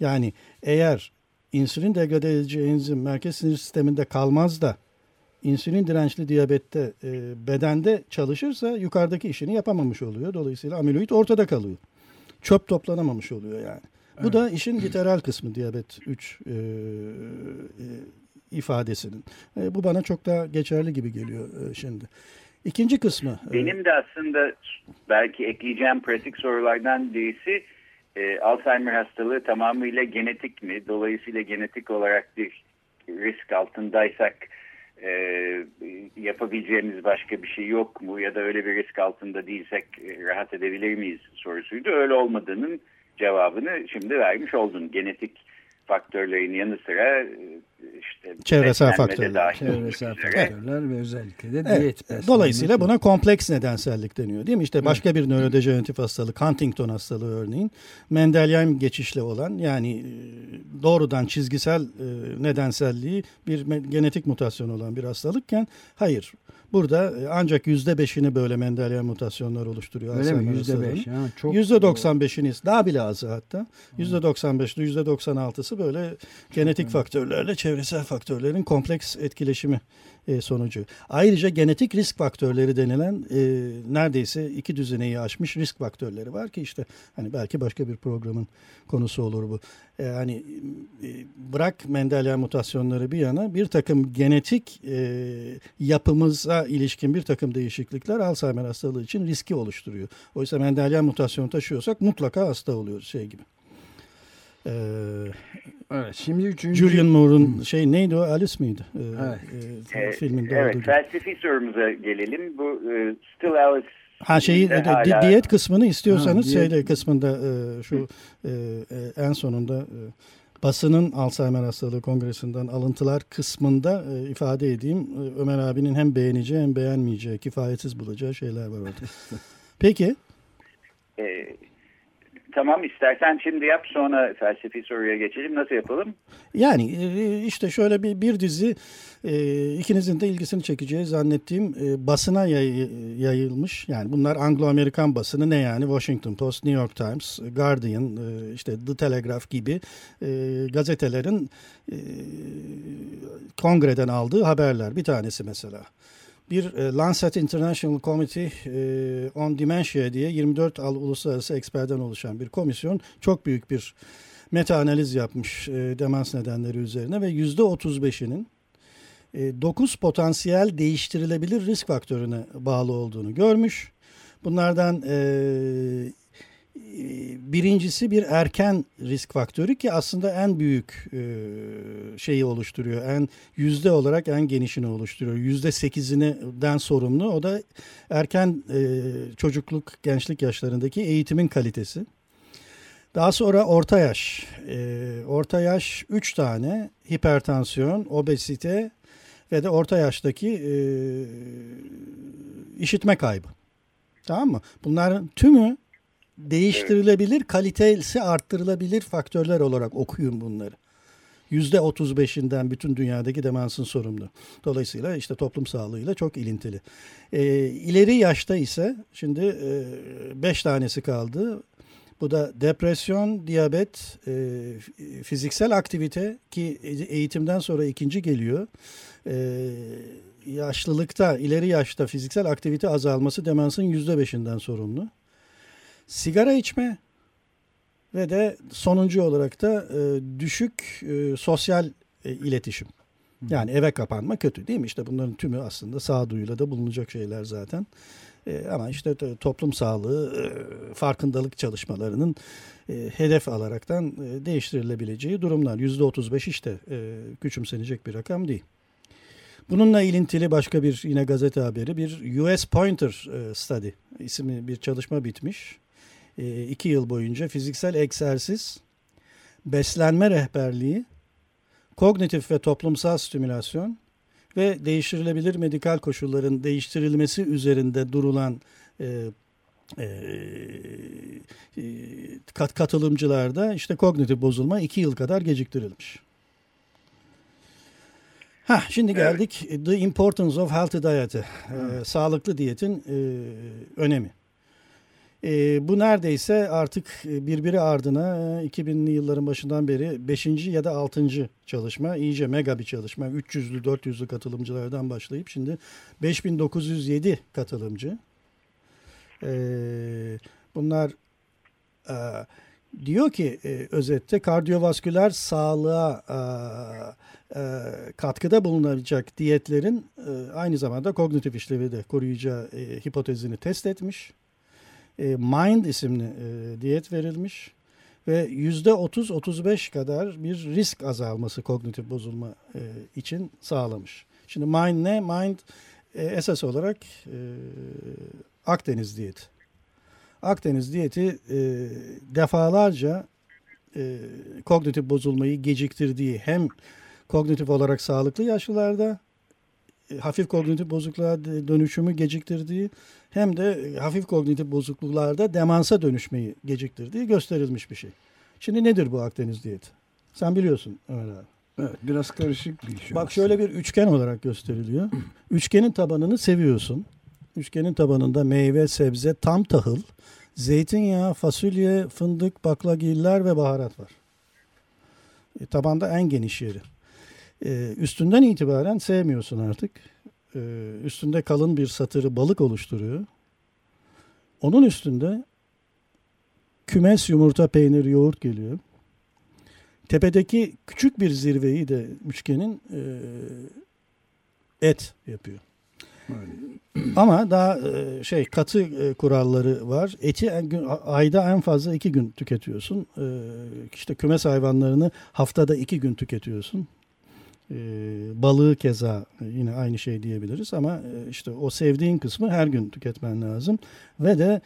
Yani 0.00 0.32
eğer 0.62 1.12
insülin 1.52 1.94
degrade 1.94 2.32
edici 2.32 2.60
enzim 2.60 3.02
merkez 3.02 3.36
sinir 3.36 3.56
sisteminde 3.56 4.04
kalmaz 4.04 4.60
da 4.60 4.76
insülin 5.42 5.86
dirençli 5.86 6.28
diyabette 6.28 6.92
e, 7.04 7.34
bedende 7.46 8.04
çalışırsa 8.10 8.68
yukarıdaki 8.68 9.28
işini 9.28 9.54
yapamamış 9.54 10.02
oluyor. 10.02 10.34
Dolayısıyla 10.34 10.78
amiloid 10.78 11.10
ortada 11.10 11.46
kalıyor. 11.46 11.76
Çöp 12.46 12.68
toplanamamış 12.68 13.32
oluyor 13.32 13.60
yani. 13.60 13.80
Evet. 14.14 14.24
Bu 14.24 14.32
da 14.32 14.50
işin 14.50 14.80
literal 14.80 15.20
kısmı 15.20 15.54
diyabet 15.54 15.98
3 16.06 16.38
e, 16.46 16.50
e, 16.50 16.56
ifadesinin. 18.50 19.24
E, 19.56 19.74
bu 19.74 19.84
bana 19.84 20.02
çok 20.02 20.26
daha 20.26 20.46
geçerli 20.46 20.92
gibi 20.92 21.12
geliyor 21.12 21.48
e, 21.70 21.74
şimdi. 21.74 22.04
İkinci 22.64 22.98
kısmı. 22.98 23.40
E, 23.50 23.52
Benim 23.52 23.84
de 23.84 23.92
aslında 23.92 24.52
belki 25.08 25.46
ekleyeceğim 25.46 26.02
pratik 26.02 26.36
sorulardan 26.38 27.14
birisi 27.14 27.64
e, 28.16 28.38
Alzheimer 28.38 29.04
hastalığı 29.04 29.42
tamamıyla 29.42 30.02
genetik 30.02 30.62
mi? 30.62 30.88
Dolayısıyla 30.88 31.40
genetik 31.40 31.90
olarak 31.90 32.36
bir 32.36 32.64
risk 33.08 33.52
altındaysak 33.52 34.36
e, 35.02 35.10
yapabileceğimiz 36.16 37.04
başka 37.04 37.42
bir 37.42 37.48
şey 37.48 37.66
yok 37.66 38.02
mu? 38.02 38.20
Ya 38.20 38.34
da 38.34 38.40
öyle 38.40 38.66
bir 38.66 38.74
risk 38.74 38.98
altında 38.98 39.46
değilsek 39.46 39.84
e, 39.98 40.24
rahat 40.24 40.54
edebilir 40.54 40.94
miyiz 40.94 41.20
sorusuydu. 41.34 41.90
Öyle 41.90 42.14
olmadığının 42.14 42.80
cevabını 43.18 43.88
şimdi 43.88 44.18
vermiş 44.18 44.54
oldun. 44.54 44.90
Genetik 44.90 45.32
faktörlerin 45.86 46.54
yanı 46.54 46.78
sıra 46.86 47.20
e, 47.20 47.60
işte 48.00 48.36
çevresel 48.44 48.96
faktörler, 48.96 49.54
çevresel 49.54 50.14
faktörler 50.14 50.90
ve 50.90 51.00
özellikle 51.00 51.52
de 51.52 51.64
evet. 51.66 51.80
diyet 51.80 52.00
beslenme. 52.00 52.26
Dolayısıyla 52.26 52.80
buna 52.80 52.98
kompleks 52.98 53.50
nedensellik 53.50 54.18
deniyor 54.18 54.46
değil 54.46 54.58
mi? 54.58 54.64
İşte 54.64 54.84
başka 54.84 55.14
bir 55.14 55.28
nörodejeneratif 55.28 55.98
hastalık, 55.98 56.40
Huntington 56.40 56.88
hastalığı 56.88 57.40
örneğin, 57.40 57.70
Mendelian 58.10 58.78
geçişli 58.78 59.22
olan 59.22 59.58
yani 59.58 59.98
e, 59.98 60.82
doğrudan 60.82 61.26
çizgisel 61.26 61.82
e, 61.82 62.42
nedenselliği 62.42 63.24
bir 63.46 63.66
genetik 63.90 64.26
mutasyon 64.26 64.68
olan 64.68 64.96
bir 64.96 65.04
hastalıkken 65.04 65.68
hayır 65.94 66.32
Burada 66.72 67.20
e, 67.20 67.28
ancak 67.28 67.66
yüzde 67.66 67.98
beşini 67.98 68.34
böyle 68.34 68.56
Mendelian 68.56 69.04
mutasyonlar 69.04 69.66
oluşturuyor. 69.66 70.16
Öyle 70.16 70.32
mi? 70.32 70.56
Yüzde 70.56 70.80
beş. 70.80 71.06
Yüzde 71.52 71.82
doksan 71.82 72.20
beşini 72.20 72.52
daha 72.64 72.86
bile 72.86 73.02
azı 73.02 73.28
hatta. 73.28 73.66
Yüzde 73.98 74.22
doksan 74.22 74.58
beşli 74.58 74.82
yüzde 74.82 75.06
doksan 75.06 75.36
altısı 75.36 75.78
böyle 75.78 76.16
genetik 76.52 76.88
faktörlerle 76.88 77.54
çevresel 77.54 77.75
faktörlerin 77.82 78.62
kompleks 78.62 79.16
etkileşimi 79.16 79.80
e, 80.28 80.40
sonucu. 80.40 80.84
Ayrıca 81.08 81.48
genetik 81.48 81.94
risk 81.94 82.18
faktörleri 82.18 82.76
denilen 82.76 83.24
e, 83.30 83.40
neredeyse 83.92 84.50
iki 84.50 84.76
düzeneyi 84.76 85.20
aşmış 85.20 85.56
risk 85.56 85.78
faktörleri 85.78 86.32
var 86.32 86.48
ki 86.48 86.62
işte 86.62 86.84
hani 87.16 87.32
belki 87.32 87.60
başka 87.60 87.88
bir 87.88 87.96
programın 87.96 88.48
konusu 88.88 89.22
olur 89.22 89.48
bu. 89.48 89.60
E, 89.98 90.04
hani 90.06 90.44
e, 91.02 91.08
bırak 91.52 91.88
Mendelian 91.88 92.40
mutasyonları 92.40 93.12
bir 93.12 93.18
yana 93.18 93.54
bir 93.54 93.66
takım 93.66 94.12
genetik 94.12 94.80
e, 94.84 95.58
yapımıza 95.80 96.66
ilişkin 96.66 97.14
bir 97.14 97.22
takım 97.22 97.54
değişiklikler 97.54 98.18
Alzheimer 98.18 98.64
hastalığı 98.64 99.02
için 99.02 99.26
riski 99.26 99.54
oluşturuyor. 99.54 100.08
Oysa 100.34 100.58
Mendelian 100.58 101.04
mutasyonu 101.04 101.50
taşıyorsak 101.50 102.00
mutlaka 102.00 102.46
hasta 102.46 102.76
oluyoruz 102.76 103.06
şey 103.06 103.26
gibi. 103.26 103.42
Ee, 104.66 105.32
evet, 105.94 106.14
şimdi 106.14 106.46
üçüncü... 106.46 106.88
Julian 106.88 107.06
Moore'un 107.06 107.62
şey 107.62 107.92
neydi 107.92 108.16
o? 108.16 108.20
Alice 108.20 108.54
miydi? 108.58 108.82
Ee, 108.94 109.00
evet. 109.28 109.94
E, 109.94 109.98
e, 109.98 110.12
filminde 110.12 110.54
evet, 110.54 110.84
felsefi 110.84 111.36
sorumuza 111.42 111.92
gelelim. 111.92 112.58
Bu 112.58 112.82
e, 112.92 113.16
Still 113.36 113.54
Alice 113.54 113.88
Ha 114.18 114.40
şeyi 114.40 114.70
de, 114.70 114.82
hala... 114.82 115.22
diyet 115.22 115.48
kısmını 115.48 115.86
istiyorsanız 115.86 116.46
ha, 116.46 116.50
diyet... 116.50 116.70
şeyde 116.70 116.84
kısmında 116.84 117.28
e, 117.28 117.82
şu 117.82 118.08
e, 118.44 118.50
e, 118.50 119.22
en 119.22 119.32
sonunda 119.32 119.78
e, 119.78 119.98
basının 120.62 121.12
Alzheimer 121.12 121.62
hastalığı 121.62 122.00
kongresinden 122.00 122.66
alıntılar 122.66 123.22
kısmında 123.30 124.04
e, 124.12 124.30
ifade 124.30 124.72
edeyim. 124.72 124.98
E, 124.98 125.40
Ömer 125.40 125.58
abinin 125.58 125.94
hem 125.94 126.14
beğeneceği 126.14 126.60
hem 126.60 126.76
beğenmeyeceği, 126.76 127.38
kifayetsiz 127.38 128.00
bulacağı 128.00 128.34
şeyler 128.34 128.66
var 128.66 128.78
orada. 128.78 128.92
Peki. 129.78 130.16
E, 131.18 131.24
Tamam 132.54 132.84
istersen 132.84 133.40
şimdi 133.42 133.64
yap 133.64 133.86
sonra 133.86 134.34
felsefi 134.34 134.82
soruya 134.82 135.16
geçelim. 135.16 135.54
Nasıl 135.54 135.74
yapalım? 135.74 136.14
Yani 136.54 136.90
e, 137.20 137.42
işte 137.44 137.70
şöyle 137.70 138.02
bir, 138.02 138.20
bir 138.20 138.40
dizi 138.40 138.74
e, 139.24 139.72
ikinizin 139.74 140.20
de 140.20 140.28
ilgisini 140.28 140.62
çekeceği 140.62 141.04
zannettiğim 141.04 141.64
e, 141.64 142.06
basına 142.06 142.46
yay, 142.46 142.88
yayılmış. 143.18 143.88
Yani 143.88 144.12
bunlar 144.12 144.36
Anglo-Amerikan 144.36 145.14
basını 145.14 145.50
ne 145.50 145.56
yani? 145.56 145.82
Washington 145.84 146.34
Post, 146.34 146.64
New 146.64 146.80
York 146.80 146.96
Times, 146.96 147.40
Guardian, 147.56 148.16
işte 148.54 148.72
The 148.86 148.96
Telegraph 148.96 149.50
gibi 149.50 149.80
gazetelerin 150.72 151.50
kongreden 153.62 154.08
aldığı 154.08 154.42
haberler. 154.42 154.96
Bir 154.96 155.04
tanesi 155.04 155.44
mesela 155.44 155.80
bir 156.50 156.74
e, 156.74 156.92
Lancet 156.92 157.36
International 157.36 158.00
Committee 158.00 158.52
e, 158.66 159.30
on 159.34 159.58
Dementia 159.58 160.12
diye 160.12 160.30
24 160.30 160.80
al 160.80 160.96
uluslararası 160.96 161.56
eksperden 161.56 161.98
oluşan 161.98 162.40
bir 162.40 162.48
komisyon 162.48 163.00
çok 163.20 163.46
büyük 163.46 163.70
bir 163.70 163.94
meta 164.50 164.76
analiz 164.76 165.14
yapmış 165.14 165.68
e, 165.68 165.72
demans 165.72 166.34
nedenleri 166.34 166.78
üzerine 166.78 167.20
ve 167.20 167.28
yüzde 167.28 167.62
35'inin 167.62 168.46
e, 169.34 169.62
9 169.62 169.96
potansiyel 169.96 170.78
değiştirilebilir 170.78 171.66
risk 171.66 171.86
faktörüne 171.86 172.46
bağlı 172.54 172.92
olduğunu 172.92 173.34
görmüş. 173.34 173.92
Bunlardan 174.44 175.02
birincisi 177.38 178.10
bir 178.10 178.22
erken 178.22 178.84
risk 179.00 179.32
faktörü 179.32 179.76
ki 179.76 179.92
aslında 179.92 180.30
en 180.30 180.58
büyük 180.58 181.08
e, 181.12 181.18
şeyi 182.18 182.44
oluşturuyor. 182.44 183.08
En 183.08 183.28
yüzde 183.56 183.90
olarak 183.90 184.28
en 184.28 184.40
genişini 184.40 184.86
oluşturuyor. 184.86 185.36
Yüzde 185.36 185.72
sekizininden 185.72 186.78
sorumlu. 186.78 187.32
O 187.32 187.42
da 187.42 187.62
erken 188.10 188.64
e, 188.74 189.02
çocukluk, 189.36 189.92
gençlik 190.02 190.42
yaşlarındaki 190.42 191.00
eğitimin 191.00 191.48
kalitesi. 191.48 192.06
Daha 193.14 193.32
sonra 193.32 193.64
orta 193.64 193.98
yaş. 193.98 194.46
E, 194.68 195.08
orta 195.26 195.60
yaş 195.60 196.04
üç 196.08 196.34
tane 196.34 196.90
hipertansiyon, 197.10 198.06
obezite 198.10 198.90
ve 199.52 199.62
de 199.62 199.70
orta 199.70 199.98
yaştaki 199.98 200.62
işitme 202.78 203.16
kaybı. 203.16 203.48
Tamam 204.26 204.48
mı? 204.48 204.60
Bunların 204.84 205.30
tümü 205.36 205.76
değiştirilebilir, 206.38 207.44
kalitesi 207.44 208.22
arttırılabilir 208.22 209.00
faktörler 209.00 209.60
olarak 209.60 209.94
okuyun 209.94 210.40
bunları. 210.40 210.74
Yüzde 211.50 211.76
35'inden 211.76 212.70
bütün 212.70 212.96
dünyadaki 212.96 213.42
demansın 213.42 213.84
sorumlu. 213.84 214.28
Dolayısıyla 214.64 215.16
işte 215.16 215.34
toplum 215.34 215.66
sağlığıyla 215.66 216.14
çok 216.14 216.36
ilintili. 216.36 216.80
E, 217.32 217.66
ileri 217.66 218.14
yaşta 218.14 218.56
ise 218.56 218.96
şimdi 219.12 219.40
e, 219.40 219.84
beş 220.42 220.62
tanesi 220.62 221.02
kaldı. 221.02 221.62
Bu 222.20 222.30
da 222.30 222.52
depresyon, 222.60 223.46
diyabet, 223.46 224.18
e, 224.26 224.72
fiziksel 225.22 225.76
aktivite 225.76 226.38
ki 226.50 226.78
eğitimden 227.08 227.58
sonra 227.58 227.84
ikinci 227.84 228.22
geliyor. 228.22 228.66
E, 229.26 229.68
yaşlılıkta, 230.46 231.38
ileri 231.38 231.66
yaşta 231.66 232.06
fiziksel 232.06 232.46
aktivite 232.46 232.88
azalması 232.88 233.44
demansın 233.44 233.82
yüzde 233.82 234.18
beşinden 234.18 234.58
sorumlu 234.58 235.08
sigara 236.06 236.52
içme 236.52 236.98
ve 238.14 238.30
de 238.30 238.56
sonuncu 238.70 239.22
olarak 239.22 239.62
da 239.62 239.84
e, 239.84 240.20
düşük 240.40 241.02
e, 241.02 241.36
sosyal 241.36 241.90
e, 242.24 242.32
iletişim. 242.32 242.88
Yani 243.48 243.70
eve 243.70 243.90
kapanma 243.90 244.36
kötü 244.36 244.66
değil 244.66 244.80
mi? 244.80 244.86
İşte 244.86 245.06
bunların 245.06 245.34
tümü 245.34 245.58
aslında 245.58 246.00
sağduyuyla 246.00 246.58
da 246.58 246.70
bulunacak 246.70 247.10
şeyler 247.10 247.44
zaten. 247.44 247.86
E, 248.46 248.66
ama 248.66 248.90
işte 248.90 249.14
toplum 249.36 249.72
sağlığı 249.72 250.32
e, 250.36 250.94
farkındalık 250.94 251.58
çalışmalarının 251.58 252.34
e, 252.88 253.10
hedef 253.16 253.48
alaraktan 253.48 254.06
e, 254.06 254.46
değiştirilebileceği 254.46 255.42
durumlar. 255.42 255.78
Yüzde 255.78 256.04
otuz 256.04 256.32
beş 256.32 256.48
işte 256.48 256.78
e, 256.90 257.20
küçümsenecek 257.40 258.06
bir 258.06 258.14
rakam 258.14 258.48
değil. 258.48 258.62
Bununla 259.70 260.02
ilintili 260.02 260.50
başka 260.50 260.82
bir 260.82 261.00
yine 261.04 261.24
gazete 261.24 261.60
haberi 261.60 261.96
bir 261.96 262.38
US 262.38 262.64
Pointer 262.64 263.28
e, 263.32 263.54
Study 263.54 263.90
isimli 264.18 264.68
bir 264.68 264.76
çalışma 264.76 265.24
bitmiş. 265.24 265.78
E, 266.38 266.64
iki 266.64 266.88
yıl 266.88 267.10
boyunca 267.10 267.48
fiziksel 267.48 267.94
egzersiz, 267.94 268.80
beslenme 269.66 270.30
rehberliği, 270.30 271.04
kognitif 271.96 272.50
ve 272.50 272.58
toplumsal 272.58 273.18
stimülasyon 273.18 273.98
ve 274.56 274.84
değiştirilebilir 274.84 275.54
medikal 275.54 275.98
koşulların 275.98 276.64
değiştirilmesi 276.64 277.42
üzerinde 277.42 278.12
durulan 278.12 278.60
e, 279.00 279.22
e, 279.98 280.08
kat 282.54 282.74
katılımcılarda 282.74 283.74
işte 283.74 283.96
kognitif 283.96 284.40
bozulma 284.40 284.80
iki 284.80 285.00
yıl 285.00 285.16
kadar 285.16 285.40
geciktirilmiş. 285.40 286.18
Ha 288.66 288.82
şimdi 288.88 289.14
geldik 289.14 289.66
evet. 289.70 289.86
The 289.86 289.98
Importance 289.98 290.60
of 290.60 290.70
Healthy 290.70 291.02
Diet'e. 291.02 291.38
Ee, 291.38 292.04
sağlıklı 292.04 292.58
diyetin 292.58 293.04
e, 293.08 293.16
önemi. 294.00 294.30
E, 295.44 295.88
bu 295.88 295.98
neredeyse 295.98 296.68
artık 296.68 297.06
birbiri 297.24 297.80
ardına 297.80 298.36
e, 298.62 298.66
2000'li 298.66 299.10
yılların 299.10 299.46
başından 299.46 299.88
beri 299.88 300.28
5. 300.28 300.46
ya 300.46 300.84
da 300.84 300.90
6. 300.90 301.50
çalışma. 301.66 302.16
iyice 302.16 302.46
mega 302.46 302.78
bir 302.78 302.84
çalışma. 302.84 303.26
300'lü 303.26 303.82
400'lü 303.82 304.26
katılımcılardan 304.26 305.10
başlayıp 305.10 305.48
şimdi 305.48 305.78
5907 306.22 307.40
katılımcı. 307.52 308.18
E, 309.42 309.48
bunlar 310.74 311.12
e, 312.08 312.16
diyor 313.04 313.30
ki 313.30 313.60
e, 313.64 313.88
özette 313.90 314.38
kardiyovasküler 314.38 315.30
sağlığa 315.30 316.22
e, 316.28 316.38
e, 317.54 317.62
katkıda 318.16 318.64
bulunacak 318.64 319.38
diyetlerin 319.38 320.06
e, 320.18 320.52
aynı 320.52 320.78
zamanda 320.78 321.12
kognitif 321.12 321.54
işlevi 321.54 321.92
de 321.92 322.02
koruyacağı 322.02 322.68
e, 322.72 323.00
hipotezini 323.06 323.56
test 323.56 323.86
etmiş. 323.86 324.32
E, 325.18 325.24
Mind 325.36 325.84
isimli 325.84 326.24
e, 326.24 326.80
diyet 326.80 327.12
verilmiş 327.12 327.72
ve 328.28 328.46
yüzde 328.50 328.90
30-35 328.90 329.92
kadar 329.92 330.44
bir 330.44 330.56
risk 330.56 331.02
azalması 331.02 331.62
kognitif 331.62 332.10
bozulma 332.10 332.54
e, 332.74 332.80
için 333.16 333.50
sağlamış. 333.60 334.26
Şimdi 334.48 334.66
Mind 334.66 335.04
ne? 335.04 335.20
Mind 335.20 335.58
esas 336.14 336.64
olarak 336.64 336.96
Akdeniz 338.66 339.16
diyeti. 339.16 339.42
Akdeniz 340.42 340.92
diyeti 340.92 341.38
defalarca 342.34 343.26
kognitif 344.64 345.04
bozulmayı 345.04 345.62
geciktirdiği 345.62 346.38
hem 346.38 346.68
kognitif 347.28 347.70
olarak 347.70 348.00
sağlıklı 348.00 348.44
yaşlılarda 348.44 349.18
hafif 350.20 350.48
kognitif 350.48 350.90
bozukluğa 350.90 351.44
dönüşümü 351.44 352.12
geciktirdiği 352.12 352.90
hem 353.36 353.56
de 353.56 353.96
hafif 354.00 354.26
kognitif 354.26 354.66
bozukluklarda 354.66 355.54
demansa 355.54 356.02
dönüşmeyi 356.02 356.54
geciktirdiği 356.64 357.26
gösterilmiş 357.26 357.90
bir 357.90 357.96
şey. 357.96 358.10
Şimdi 358.60 358.84
nedir 358.84 359.12
bu 359.12 359.20
Akdeniz 359.20 359.64
diyeti? 359.64 359.88
Sen 360.32 360.56
biliyorsun 360.56 360.98
Ömer 361.08 361.28
abi. 361.28 361.46
Evet 361.78 361.96
biraz 362.02 362.30
karışık 362.30 362.88
bir 362.88 362.98
şey. 362.98 363.14
Bak 363.14 363.32
şöyle 363.32 363.58
bir 363.58 363.70
üçgen 363.70 364.06
olarak 364.06 364.42
gösteriliyor. 364.42 365.10
Üçgenin 365.50 365.92
tabanını 365.92 366.38
seviyorsun. 366.38 367.06
Üçgenin 367.56 367.94
tabanında 367.94 368.44
meyve, 368.44 368.88
sebze, 368.88 369.34
tam 369.34 369.64
tahıl, 369.64 369.98
zeytinyağı, 370.54 371.34
fasulye, 371.34 372.08
fındık, 372.08 372.64
baklagiller 372.64 373.44
ve 373.44 373.56
baharat 373.56 373.98
var. 373.98 374.10
E, 375.60 375.66
tabanda 375.66 376.18
en 376.18 376.28
geniş 376.28 376.62
yeri. 376.62 376.80
E, 377.64 377.94
üstünden 377.96 378.42
itibaren 378.42 378.98
sevmiyorsun 378.98 379.58
artık. 379.58 379.90
E, 380.56 380.60
üstünde 381.04 381.42
kalın 381.42 381.76
bir 381.76 381.86
satırı 381.86 382.36
balık 382.36 382.60
oluşturuyor. 382.60 383.24
Onun 384.60 384.82
üstünde 384.82 385.44
kümes, 386.86 387.30
yumurta, 387.30 387.68
peynir, 387.68 388.04
yoğurt 388.04 388.40
geliyor. 388.40 388.78
Tepedeki 390.08 390.74
küçük 390.86 391.20
bir 391.20 391.30
zirveyi 391.30 391.88
de 391.88 392.06
üçgenin 392.28 392.80
e, 392.92 393.00
et 394.88 395.14
yapıyor. 395.26 395.58
Ama 397.16 397.50
daha 397.50 397.78
e, 397.78 398.24
şey 398.24 398.44
katı 398.44 398.80
e, 398.80 399.14
kuralları 399.14 399.88
var. 399.88 400.16
Eti 400.20 400.46
en 400.46 400.68
gün, 400.68 400.86
ayda 401.04 401.50
en 401.50 401.60
fazla 401.60 401.94
iki 401.94 402.12
gün 402.12 402.30
tüketiyorsun. 402.30 403.06
E, 403.18 403.24
işte 403.94 404.14
kümes 404.14 404.44
hayvanlarını 404.44 405.10
haftada 405.32 405.76
iki 405.76 406.00
gün 406.00 406.14
tüketiyorsun. 406.14 406.88
Balığı 408.34 408.76
keza 408.76 409.24
yine 409.40 409.74
aynı 409.74 409.98
şey 409.98 410.22
diyebiliriz 410.22 410.74
ama 410.74 411.00
işte 411.30 411.50
o 411.50 411.70
sevdiğin 411.70 412.18
kısmı 412.18 412.50
her 412.50 412.66
gün 412.66 412.88
tüketmen 412.88 413.42
lazım. 413.42 413.78
Ve 414.20 414.38
de 414.38 414.60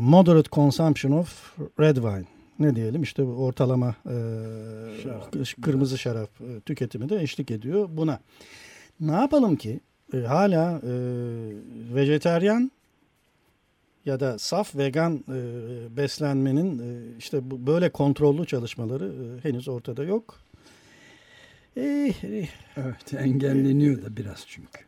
moderate 0.00 0.50
consumption 0.52 1.12
of 1.12 1.58
red 1.80 1.96
wine 1.96 2.24
ne 2.58 2.76
diyelim 2.76 3.02
işte 3.02 3.22
ortalama 3.22 3.94
şarap. 5.02 5.62
kırmızı 5.62 5.98
şarap 5.98 6.30
tüketimi 6.66 7.08
de 7.08 7.22
eşlik 7.22 7.50
ediyor 7.50 7.88
buna. 7.92 8.20
Ne 9.00 9.12
yapalım 9.12 9.56
ki 9.56 9.80
e, 10.14 10.18
hala 10.18 10.80
e, 10.84 10.92
vejeteryan 11.94 12.70
ya 14.04 14.20
da 14.20 14.38
saf 14.38 14.76
vegan 14.76 15.24
e, 15.28 15.96
beslenmenin 15.96 16.78
e, 16.78 17.16
işte 17.18 17.50
bu, 17.50 17.66
böyle 17.66 17.90
kontrollü 17.90 18.46
çalışmaları 18.46 19.04
e, 19.04 19.48
henüz 19.48 19.68
ortada 19.68 20.04
yok. 20.04 20.40
E, 21.78 22.14
e, 22.22 22.48
evet 22.76 23.14
engelleniyor 23.18 24.02
da 24.02 24.16
biraz 24.16 24.44
çünkü. 24.46 24.80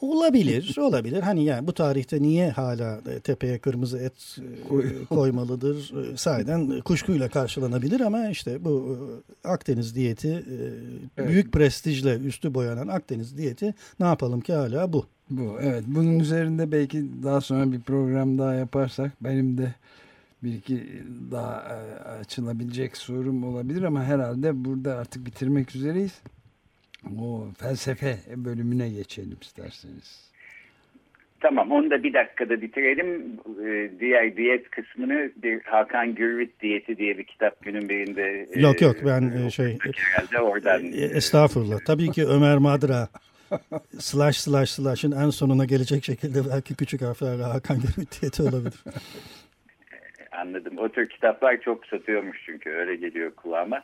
Olabilir, 0.00 0.76
olabilir. 0.78 1.22
Hani 1.22 1.44
yani 1.44 1.66
bu 1.66 1.74
tarihte 1.74 2.22
niye 2.22 2.50
hala 2.50 3.00
e, 3.10 3.20
tepeye 3.20 3.58
kırmızı 3.58 3.98
et 3.98 4.38
e, 4.38 5.04
koymalıdır? 5.04 5.92
E, 6.12 6.16
sahiden 6.16 6.80
kuşkuyla 6.80 7.28
karşılanabilir 7.28 8.00
ama 8.00 8.28
işte 8.28 8.64
bu 8.64 8.98
Akdeniz 9.44 9.94
diyeti 9.94 10.44
evet. 11.16 11.28
büyük 11.28 11.52
prestijle 11.52 12.18
üstü 12.18 12.54
boyanan 12.54 12.88
Akdeniz 12.88 13.38
diyeti 13.38 13.74
ne 14.00 14.06
yapalım 14.06 14.40
ki 14.40 14.52
hala 14.52 14.92
bu. 14.92 15.06
Bu 15.30 15.58
evet. 15.60 15.84
Bunun 15.86 16.18
üzerinde 16.18 16.72
belki 16.72 17.04
daha 17.22 17.40
sonra 17.40 17.72
bir 17.72 17.80
program 17.80 18.38
daha 18.38 18.54
yaparsak 18.54 19.12
benim 19.20 19.58
de 19.58 19.74
bir 20.46 20.52
iki 20.52 20.82
daha 21.30 21.52
açılabilecek 22.20 22.96
sorum 22.96 23.44
olabilir 23.44 23.82
ama 23.82 24.04
herhalde 24.04 24.64
burada 24.64 24.96
artık 24.96 25.26
bitirmek 25.26 25.74
üzereyiz. 25.74 26.22
O 27.20 27.46
felsefe 27.58 28.16
bölümüne 28.36 28.88
geçelim 28.88 29.38
isterseniz. 29.42 30.26
Tamam 31.40 31.70
onu 31.70 31.90
da 31.90 32.02
bir 32.02 32.14
dakikada 32.14 32.60
bitirelim. 32.62 33.38
Ee, 33.64 33.90
diğer 34.00 34.36
diyet 34.36 34.70
kısmını 34.70 35.30
bir 35.36 35.62
Hakan 35.62 36.14
Gürvit 36.14 36.60
diyeti 36.60 36.96
diye 36.96 37.18
bir 37.18 37.24
kitap 37.24 37.62
günün 37.62 37.88
birinde. 37.88 38.46
E, 38.54 38.60
yok 38.60 38.80
yok 38.80 38.96
ben 39.06 39.46
e, 39.46 39.50
şey 39.50 39.78
herhalde 39.94 40.40
oradan. 40.40 40.84
E, 40.84 41.04
estağfurullah. 41.04 41.78
Tabii 41.86 42.10
ki 42.10 42.26
Ömer 42.26 42.58
Madra 42.58 43.08
slash 43.98 44.36
slash 44.36 44.70
slash'ın 44.70 45.12
en 45.12 45.30
sonuna 45.30 45.64
gelecek 45.64 46.04
şekilde 46.04 46.38
belki 46.50 46.74
küçük 46.74 47.02
harflerle 47.02 47.42
Hakan 47.42 47.76
Gürvit 47.80 48.22
diyeti 48.22 48.42
olabilir. 48.42 48.84
Anladım. 50.36 50.78
O 50.78 50.88
tür 50.88 51.08
kitaplar 51.08 51.60
çok 51.60 51.86
satıyormuş 51.86 52.42
çünkü 52.46 52.70
öyle 52.70 52.96
geliyor 52.96 53.34
kulağıma. 53.34 53.82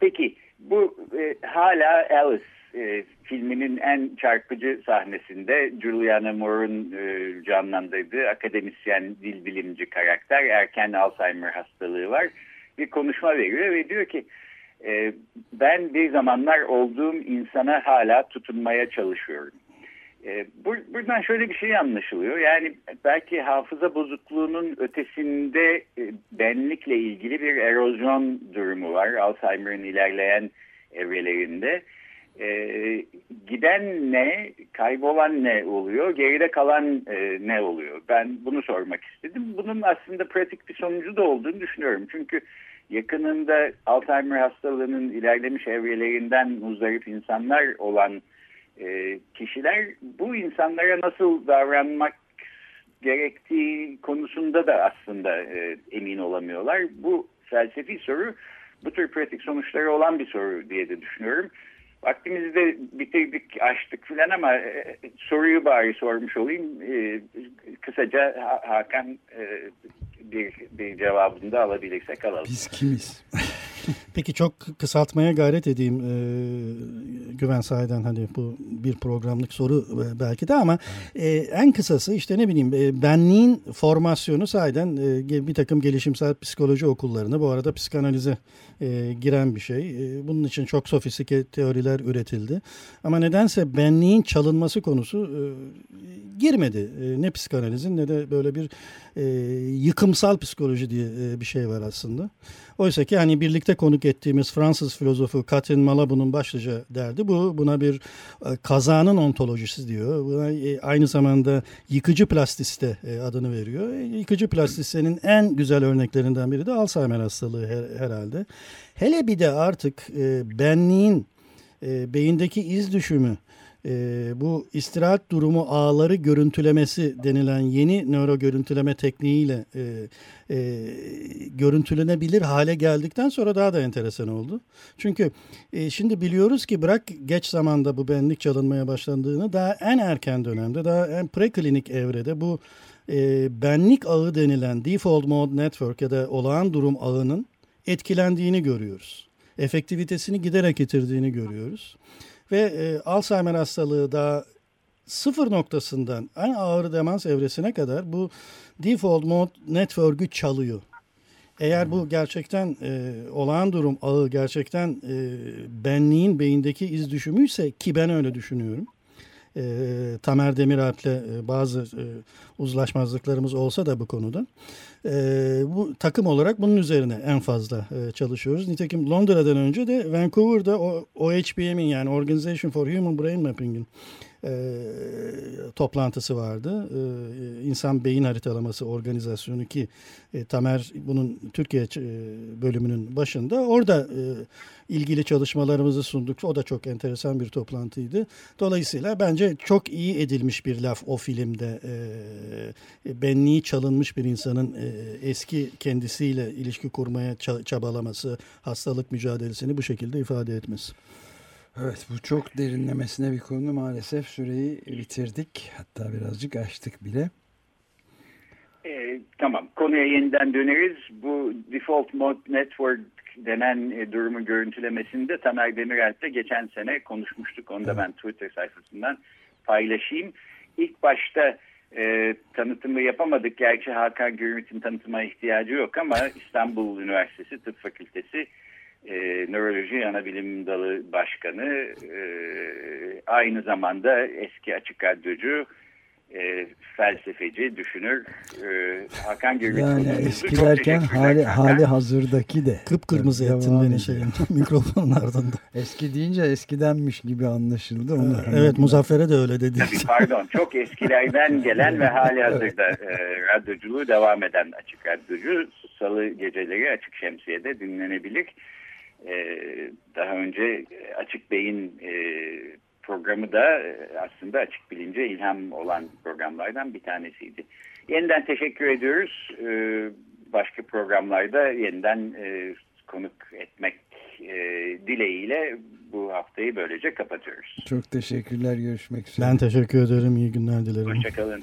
Peki 0.00 0.34
bu 0.58 0.96
e, 1.18 1.46
hala 1.46 2.08
Alice 2.10 2.44
e, 2.74 3.04
filminin 3.24 3.76
en 3.76 4.16
çarpıcı 4.16 4.80
sahnesinde 4.86 5.72
Juliana 5.82 6.32
Moore'un 6.32 6.92
e, 6.98 7.32
canlandırdığı 7.44 8.28
akademisyen 8.28 9.16
dil 9.22 9.44
bilimci 9.44 9.86
karakter 9.90 10.44
erken 10.44 10.92
Alzheimer 10.92 11.52
hastalığı 11.52 12.10
var. 12.10 12.28
Bir 12.78 12.90
konuşma 12.90 13.38
veriyor 13.38 13.74
ve 13.74 13.88
diyor 13.88 14.04
ki 14.06 14.24
e, 14.84 15.12
ben 15.52 15.94
bir 15.94 16.10
zamanlar 16.10 16.60
olduğum 16.60 17.14
insana 17.14 17.86
hala 17.86 18.28
tutunmaya 18.28 18.90
çalışıyorum. 18.90 19.52
E, 20.26 20.46
buradan 20.64 21.20
şöyle 21.20 21.48
bir 21.48 21.54
şey 21.54 21.76
anlaşılıyor. 21.76 22.38
Yani 22.38 22.72
belki 23.04 23.42
hafıza 23.42 23.94
bozukluğunun 23.94 24.76
ötesinde 24.78 25.76
e, 25.98 26.02
benlikle 26.32 26.96
ilgili 26.96 27.40
bir 27.40 27.56
erozyon 27.56 28.40
durumu 28.54 28.92
var. 28.92 29.12
Alzheimer'ın 29.12 29.84
ilerleyen 29.84 30.50
evrelerinde. 30.92 31.82
E, 32.40 32.46
giden 33.46 34.12
ne, 34.12 34.52
kaybolan 34.72 35.44
ne 35.44 35.64
oluyor, 35.64 36.10
geride 36.16 36.50
kalan 36.50 37.02
e, 37.06 37.38
ne 37.40 37.60
oluyor? 37.60 38.00
Ben 38.08 38.38
bunu 38.44 38.62
sormak 38.62 39.04
istedim. 39.04 39.54
Bunun 39.56 39.82
aslında 39.82 40.28
pratik 40.28 40.68
bir 40.68 40.74
sonucu 40.74 41.16
da 41.16 41.22
olduğunu 41.22 41.60
düşünüyorum. 41.60 42.06
Çünkü 42.12 42.40
yakınında 42.90 43.72
Alzheimer 43.86 44.38
hastalığının 44.38 45.10
ilerlemiş 45.10 45.68
evrelerinden 45.68 46.50
muzdarip 46.50 47.08
insanlar 47.08 47.66
olan 47.78 48.22
e, 48.82 49.20
kişiler 49.34 49.86
bu 50.02 50.36
insanlara 50.36 51.00
nasıl 51.02 51.46
davranmak 51.46 52.14
gerektiği 53.02 54.00
konusunda 54.00 54.66
da 54.66 54.92
aslında 54.92 55.42
e, 55.42 55.76
emin 55.90 56.18
olamıyorlar. 56.18 56.82
Bu 56.90 57.28
felsefi 57.44 57.98
soru 57.98 58.34
bu 58.84 58.90
tür 58.90 59.08
pratik 59.08 59.42
sonuçları 59.42 59.92
olan 59.92 60.18
bir 60.18 60.26
soru 60.26 60.70
diye 60.70 60.88
de 60.88 61.00
düşünüyorum. 61.00 61.50
Vaktimizi 62.02 62.54
de 62.54 62.76
bitirdik, 62.92 63.62
açtık 63.62 64.06
filan 64.06 64.30
ama 64.30 64.54
e, 64.54 64.96
soruyu 65.16 65.64
bari 65.64 65.94
sormuş 65.94 66.36
olayım. 66.36 66.82
E, 66.82 67.20
kısaca 67.80 68.34
Hakan 68.66 69.18
e, 69.38 69.70
bir, 70.20 70.54
bir 70.70 70.98
cevabını 70.98 71.52
da 71.52 71.62
alabilirsek 71.62 72.24
alalım. 72.24 72.44
Biz 72.48 72.68
kimiz? 72.68 73.24
Peki 74.14 74.34
çok 74.34 74.78
kısaltmaya 74.78 75.32
gayret 75.32 75.66
edeyim 75.66 76.00
e, 76.00 76.12
Güven 77.32 77.60
sahiden 77.60 78.02
hani 78.02 78.28
bu 78.36 78.56
bir 78.60 78.94
programlık 78.94 79.52
soru 79.52 79.86
belki 80.20 80.48
de 80.48 80.54
ama 80.54 80.78
e, 81.14 81.28
en 81.36 81.72
kısası 81.72 82.14
işte 82.14 82.38
ne 82.38 82.48
bileyim 82.48 82.74
e, 82.74 83.02
benliğin 83.02 83.62
formasyonu 83.72 84.46
sahiden 84.46 84.96
e, 84.96 85.46
bir 85.46 85.54
takım 85.54 85.80
gelişimsel 85.80 86.34
psikoloji 86.34 86.86
okullarına 86.86 87.40
bu 87.40 87.48
arada 87.48 87.72
psikanalize 87.72 88.38
e, 88.80 89.12
giren 89.20 89.54
bir 89.54 89.60
şey. 89.60 89.90
E, 89.90 90.28
bunun 90.28 90.44
için 90.44 90.64
çok 90.64 90.88
sofistike 90.88 91.44
teoriler 91.44 92.00
üretildi 92.00 92.60
ama 93.04 93.18
nedense 93.18 93.76
benliğin 93.76 94.22
çalınması 94.22 94.80
konusu 94.80 95.18
e, 95.18 95.42
girmedi. 96.38 96.90
E, 97.02 97.22
ne 97.22 97.30
psikanalizin 97.30 97.96
ne 97.96 98.08
de 98.08 98.30
böyle 98.30 98.54
bir 98.54 98.70
e, 99.16 99.24
yıkımsal 99.70 100.38
psikoloji 100.38 100.90
diye 100.90 101.06
e, 101.06 101.40
bir 101.40 101.44
şey 101.44 101.68
var 101.68 101.82
aslında. 101.82 102.30
Oysa 102.78 103.04
ki 103.04 103.16
hani 103.16 103.40
birlikte 103.40 103.71
konuk 103.74 104.04
ettiğimiz 104.04 104.52
Fransız 104.52 104.96
filozofu 104.96 105.44
Catherine 105.50 105.82
Malabou'nun 105.84 106.32
başlıca 106.32 106.84
derdi 106.90 107.28
bu. 107.28 107.58
Buna 107.58 107.80
bir 107.80 108.00
e, 108.46 108.56
kazanın 108.56 109.16
ontolojisi 109.16 109.88
diyor. 109.88 110.24
Buna 110.24 110.50
e, 110.50 110.80
aynı 110.80 111.06
zamanda 111.06 111.62
yıkıcı 111.88 112.26
plastiste 112.26 112.98
e, 113.04 113.18
adını 113.18 113.52
veriyor. 113.52 113.94
Yıkıcı 113.94 114.48
plastistenin 114.48 115.20
en 115.22 115.56
güzel 115.56 115.84
örneklerinden 115.84 116.52
biri 116.52 116.66
de 116.66 116.72
Alzheimer 116.72 117.20
hastalığı 117.20 117.66
her, 117.66 117.98
herhalde. 117.98 118.46
Hele 118.94 119.26
bir 119.26 119.38
de 119.38 119.50
artık 119.50 120.08
benliğin 120.58 121.26
beyindeki 121.82 122.62
iz 122.62 122.92
düşümü 122.92 123.36
e, 123.86 124.32
bu 124.36 124.66
istirahat 124.72 125.30
durumu 125.30 125.60
ağları 125.60 126.14
görüntülemesi 126.14 127.16
denilen 127.22 127.60
yeni 127.60 128.12
nöro 128.12 128.38
görüntüleme 128.38 128.94
tekniğiyle 128.94 129.64
e, 129.74 130.08
e, 130.50 130.86
görüntülenebilir 131.48 132.42
hale 132.42 132.74
geldikten 132.74 133.28
sonra 133.28 133.54
daha 133.54 133.72
da 133.72 133.80
enteresan 133.80 134.28
oldu. 134.28 134.60
Çünkü 134.98 135.30
e, 135.72 135.90
şimdi 135.90 136.20
biliyoruz 136.20 136.66
ki 136.66 136.82
bırak 136.82 137.02
geç 137.24 137.46
zamanda 137.46 137.96
bu 137.96 138.08
benlik 138.08 138.40
çalınmaya 138.40 138.88
başlandığını 138.88 139.52
daha 139.52 139.72
en 139.74 139.98
erken 139.98 140.44
dönemde 140.44 140.84
daha 140.84 141.06
en 141.06 141.28
preklinik 141.28 141.90
evrede 141.90 142.40
bu 142.40 142.58
e, 143.08 143.48
benlik 143.62 144.06
ağı 144.06 144.34
denilen 144.34 144.84
default 144.84 145.26
mode 145.26 145.56
network 145.56 146.02
ya 146.02 146.10
da 146.10 146.30
olağan 146.30 146.72
durum 146.72 146.96
ağının 147.00 147.46
etkilendiğini 147.86 148.62
görüyoruz. 148.62 149.28
Efektivitesini 149.58 150.42
giderek 150.42 150.80
yitirdiğini 150.80 151.32
görüyoruz. 151.32 151.96
Ve 152.52 152.60
e, 152.60 152.98
Alzheimer 152.98 153.54
hastalığı 153.54 154.12
da 154.12 154.44
sıfır 155.06 155.50
noktasından 155.50 156.30
en 156.36 156.54
ağır 156.54 156.92
demans 156.92 157.26
evresine 157.26 157.72
kadar 157.72 158.12
bu 158.12 158.30
default 158.82 159.24
mode 159.24 159.50
network'ü 159.68 160.30
çalıyor. 160.30 160.82
Eğer 161.60 161.90
bu 161.90 162.08
gerçekten 162.08 162.76
e, 162.82 163.12
olağan 163.32 163.72
durum 163.72 163.98
ağı 164.02 164.28
gerçekten 164.28 165.02
e, 165.08 165.14
benliğin 165.84 166.38
beyindeki 166.38 166.86
iz 166.86 167.10
düşümüyse 167.10 167.70
ki 167.70 167.94
ben 167.94 168.10
öyle 168.10 168.34
düşünüyorum. 168.34 168.86
E, 169.56 170.18
Tamer 170.22 170.56
Demiralp'le 170.56 171.06
e, 171.06 171.48
bazı 171.48 171.80
e, 171.80 172.04
uzlaşmazlıklarımız 172.58 173.54
olsa 173.54 173.86
da 173.86 174.00
bu 174.00 174.06
konuda. 174.06 174.46
E, 175.04 175.10
bu 175.66 175.94
takım 175.98 176.26
olarak 176.26 176.60
bunun 176.60 176.76
üzerine 176.76 177.14
en 177.24 177.40
fazla 177.40 177.86
e, 177.90 178.12
çalışıyoruz. 178.12 178.68
Nitekim 178.68 179.10
Londra'dan 179.10 179.56
önce 179.56 179.86
de 179.86 180.12
Vancouver'da 180.12 180.78
o, 180.78 181.06
OHBM'in 181.14 181.86
yani 181.86 182.10
Organization 182.10 182.70
for 182.70 182.86
Human 182.86 183.18
Brain 183.18 183.42
Mapping'in 183.42 183.86
e, 184.44 184.52
toplantısı 185.76 186.36
vardı. 186.36 186.88
E, 186.90 187.62
İnsan 187.62 188.04
Beyin 188.04 188.24
Haritalaması 188.24 188.86
Organizasyonu 188.86 189.64
ki 189.64 189.88
e, 190.34 190.44
Tamer 190.44 190.92
bunun 190.94 191.40
Türkiye 191.52 191.82
e, 191.82 191.88
bölümünün 192.62 193.16
başında. 193.16 193.60
Orada 193.60 194.08
e, 194.16 194.22
ilgili 194.88 195.24
çalışmalarımızı 195.24 196.02
sunduk. 196.02 196.44
O 196.44 196.54
da 196.54 196.62
çok 196.62 196.86
enteresan 196.86 197.40
bir 197.40 197.48
toplantıydı. 197.48 198.26
Dolayısıyla 198.60 199.20
bence 199.20 199.56
çok 199.64 199.88
iyi 199.88 200.18
edilmiş 200.18 200.66
bir 200.66 200.80
laf 200.80 201.02
o 201.06 201.16
filmde. 201.16 201.80
E, 201.84 203.10
e 203.10 203.22
benliği 203.22 203.62
çalınmış 203.62 204.16
bir 204.16 204.24
insanın 204.24 204.74
e, 204.74 204.86
eski 205.28 205.70
kendisiyle 205.80 206.50
ilişki 206.54 206.88
kurmaya 206.88 207.36
çabalaması, 207.64 208.38
hastalık 208.62 209.12
mücadelesini 209.12 209.76
bu 209.76 209.82
şekilde 209.82 210.20
ifade 210.20 210.56
etmesi. 210.56 210.92
Evet 211.80 212.06
bu 212.10 212.22
çok 212.22 212.58
derinlemesine 212.58 213.32
bir 213.32 213.40
konu 213.40 213.72
maalesef 213.72 214.26
süreyi 214.26 214.80
bitirdik 214.86 215.72
hatta 215.76 216.12
birazcık 216.12 216.56
açtık 216.56 217.04
bile. 217.04 217.30
E, 218.86 219.20
tamam 219.38 219.68
konuya 219.76 220.04
yeniden 220.04 220.54
döneriz. 220.54 220.96
Bu 221.10 221.52
default 221.72 222.14
mode 222.14 222.38
network 222.48 223.00
denen 223.36 223.90
e, 223.90 224.12
durumu 224.12 224.44
görüntülemesinde 224.44 225.38
Tamer 225.38 225.76
Demirel'le 225.76 226.32
geçen 226.32 226.66
sene 226.66 227.00
konuşmuştuk. 227.00 227.70
Onu 227.70 227.86
da 227.86 227.96
ben 227.96 228.12
Twitter 228.12 228.50
sayfasından 228.50 229.18
paylaşayım. 229.64 230.32
İlk 230.76 231.02
başta 231.02 231.58
e, 231.96 232.34
tanıtımı 232.52 233.00
yapamadık. 233.00 233.56
Gerçi 233.56 233.92
Hakan 233.92 234.36
Gürümit'in 234.36 234.80
tanıtıma 234.80 235.22
ihtiyacı 235.22 235.72
yok 235.72 235.98
ama 235.98 236.16
İstanbul 236.36 237.00
Üniversitesi 237.00 237.62
Tıp 237.62 237.78
Fakültesi 237.78 238.46
e, 239.06 239.14
Nöroloji 239.48 240.06
Anabilim 240.06 240.66
Dalı 240.66 241.12
Başkanı, 241.12 241.64
e, 242.12 242.22
aynı 243.26 243.62
zamanda 243.62 244.26
eski 244.26 244.76
açık 244.76 245.04
radyocu, 245.04 245.66
e, 246.34 246.66
felsefeci, 246.96 247.76
düşünür 247.76 248.26
e, 248.64 249.00
Hakan 249.26 249.58
Gürgün. 249.58 249.82
Yani 249.82 250.08
eski 250.28 250.56
derken 250.56 251.00
hali, 251.00 251.44
hali 251.44 251.84
hazırdaki 251.84 252.66
de. 252.66 252.80
Kıpkırmızı 252.88 253.44
ettin 253.44 253.82
beni 253.82 254.00
şeyin 254.00 254.32
mikrofonun 254.50 255.10
ardında. 255.10 255.56
Eski 255.74 256.14
deyince 256.14 256.42
eskidenmiş 256.42 257.20
gibi 257.20 257.46
anlaşıldı. 257.46 258.14
Onu 258.14 258.36
evet 258.56 258.78
Muzaffer'e 258.78 259.28
de 259.28 259.34
öyle 259.34 259.60
dedi. 259.60 259.78
Tabii, 259.78 260.06
pardon 260.06 260.46
çok 260.46 260.74
eskilerden 260.74 261.62
gelen 261.62 262.00
ve 262.00 262.06
hali 262.06 262.42
hazırda 262.42 262.88
e, 262.88 263.40
radyoculuğu 263.54 264.08
devam 264.08 264.42
eden 264.42 264.72
açık 264.82 265.06
radyocu. 265.06 265.70
Salı 265.98 266.28
geceleri 266.28 266.90
Açık 266.90 267.14
Şemsiye'de 267.14 267.80
dinlenebilir. 267.80 268.46
E, 269.26 269.34
daha 270.16 270.36
önce 270.36 270.84
Açık 271.16 271.50
Bey'in 271.50 271.98
e, 272.02 272.12
programı 273.02 273.52
da 273.52 273.78
e, 273.78 273.96
aslında 274.18 274.58
açık 274.58 274.90
bilince 274.90 275.26
ilham 275.28 275.72
olan 275.72 276.04
programlardan 276.24 276.94
bir 276.94 277.00
tanesiydi. 277.00 277.64
Yeniden 278.08 278.44
teşekkür 278.44 278.88
ediyoruz. 278.88 279.50
E, 279.58 279.66
başka 280.52 280.82
programlarda 280.82 281.68
yeniden 281.68 282.34
e, 282.38 282.74
konuk 283.06 283.32
etmek 283.52 283.94
dileğiyle 285.06 285.76
bu 286.12 286.32
haftayı 286.32 286.76
böylece 286.76 287.14
kapatıyoruz. 287.14 287.76
Çok 287.88 288.10
teşekkürler. 288.10 288.74
Görüşmek 288.76 289.28
üzere. 289.28 289.46
Ben 289.46 289.56
teşekkür 289.56 289.98
ederim. 289.98 290.36
İyi 290.36 290.52
günler 290.52 290.86
dilerim. 290.86 291.16
Hoşçakalın. 291.16 291.62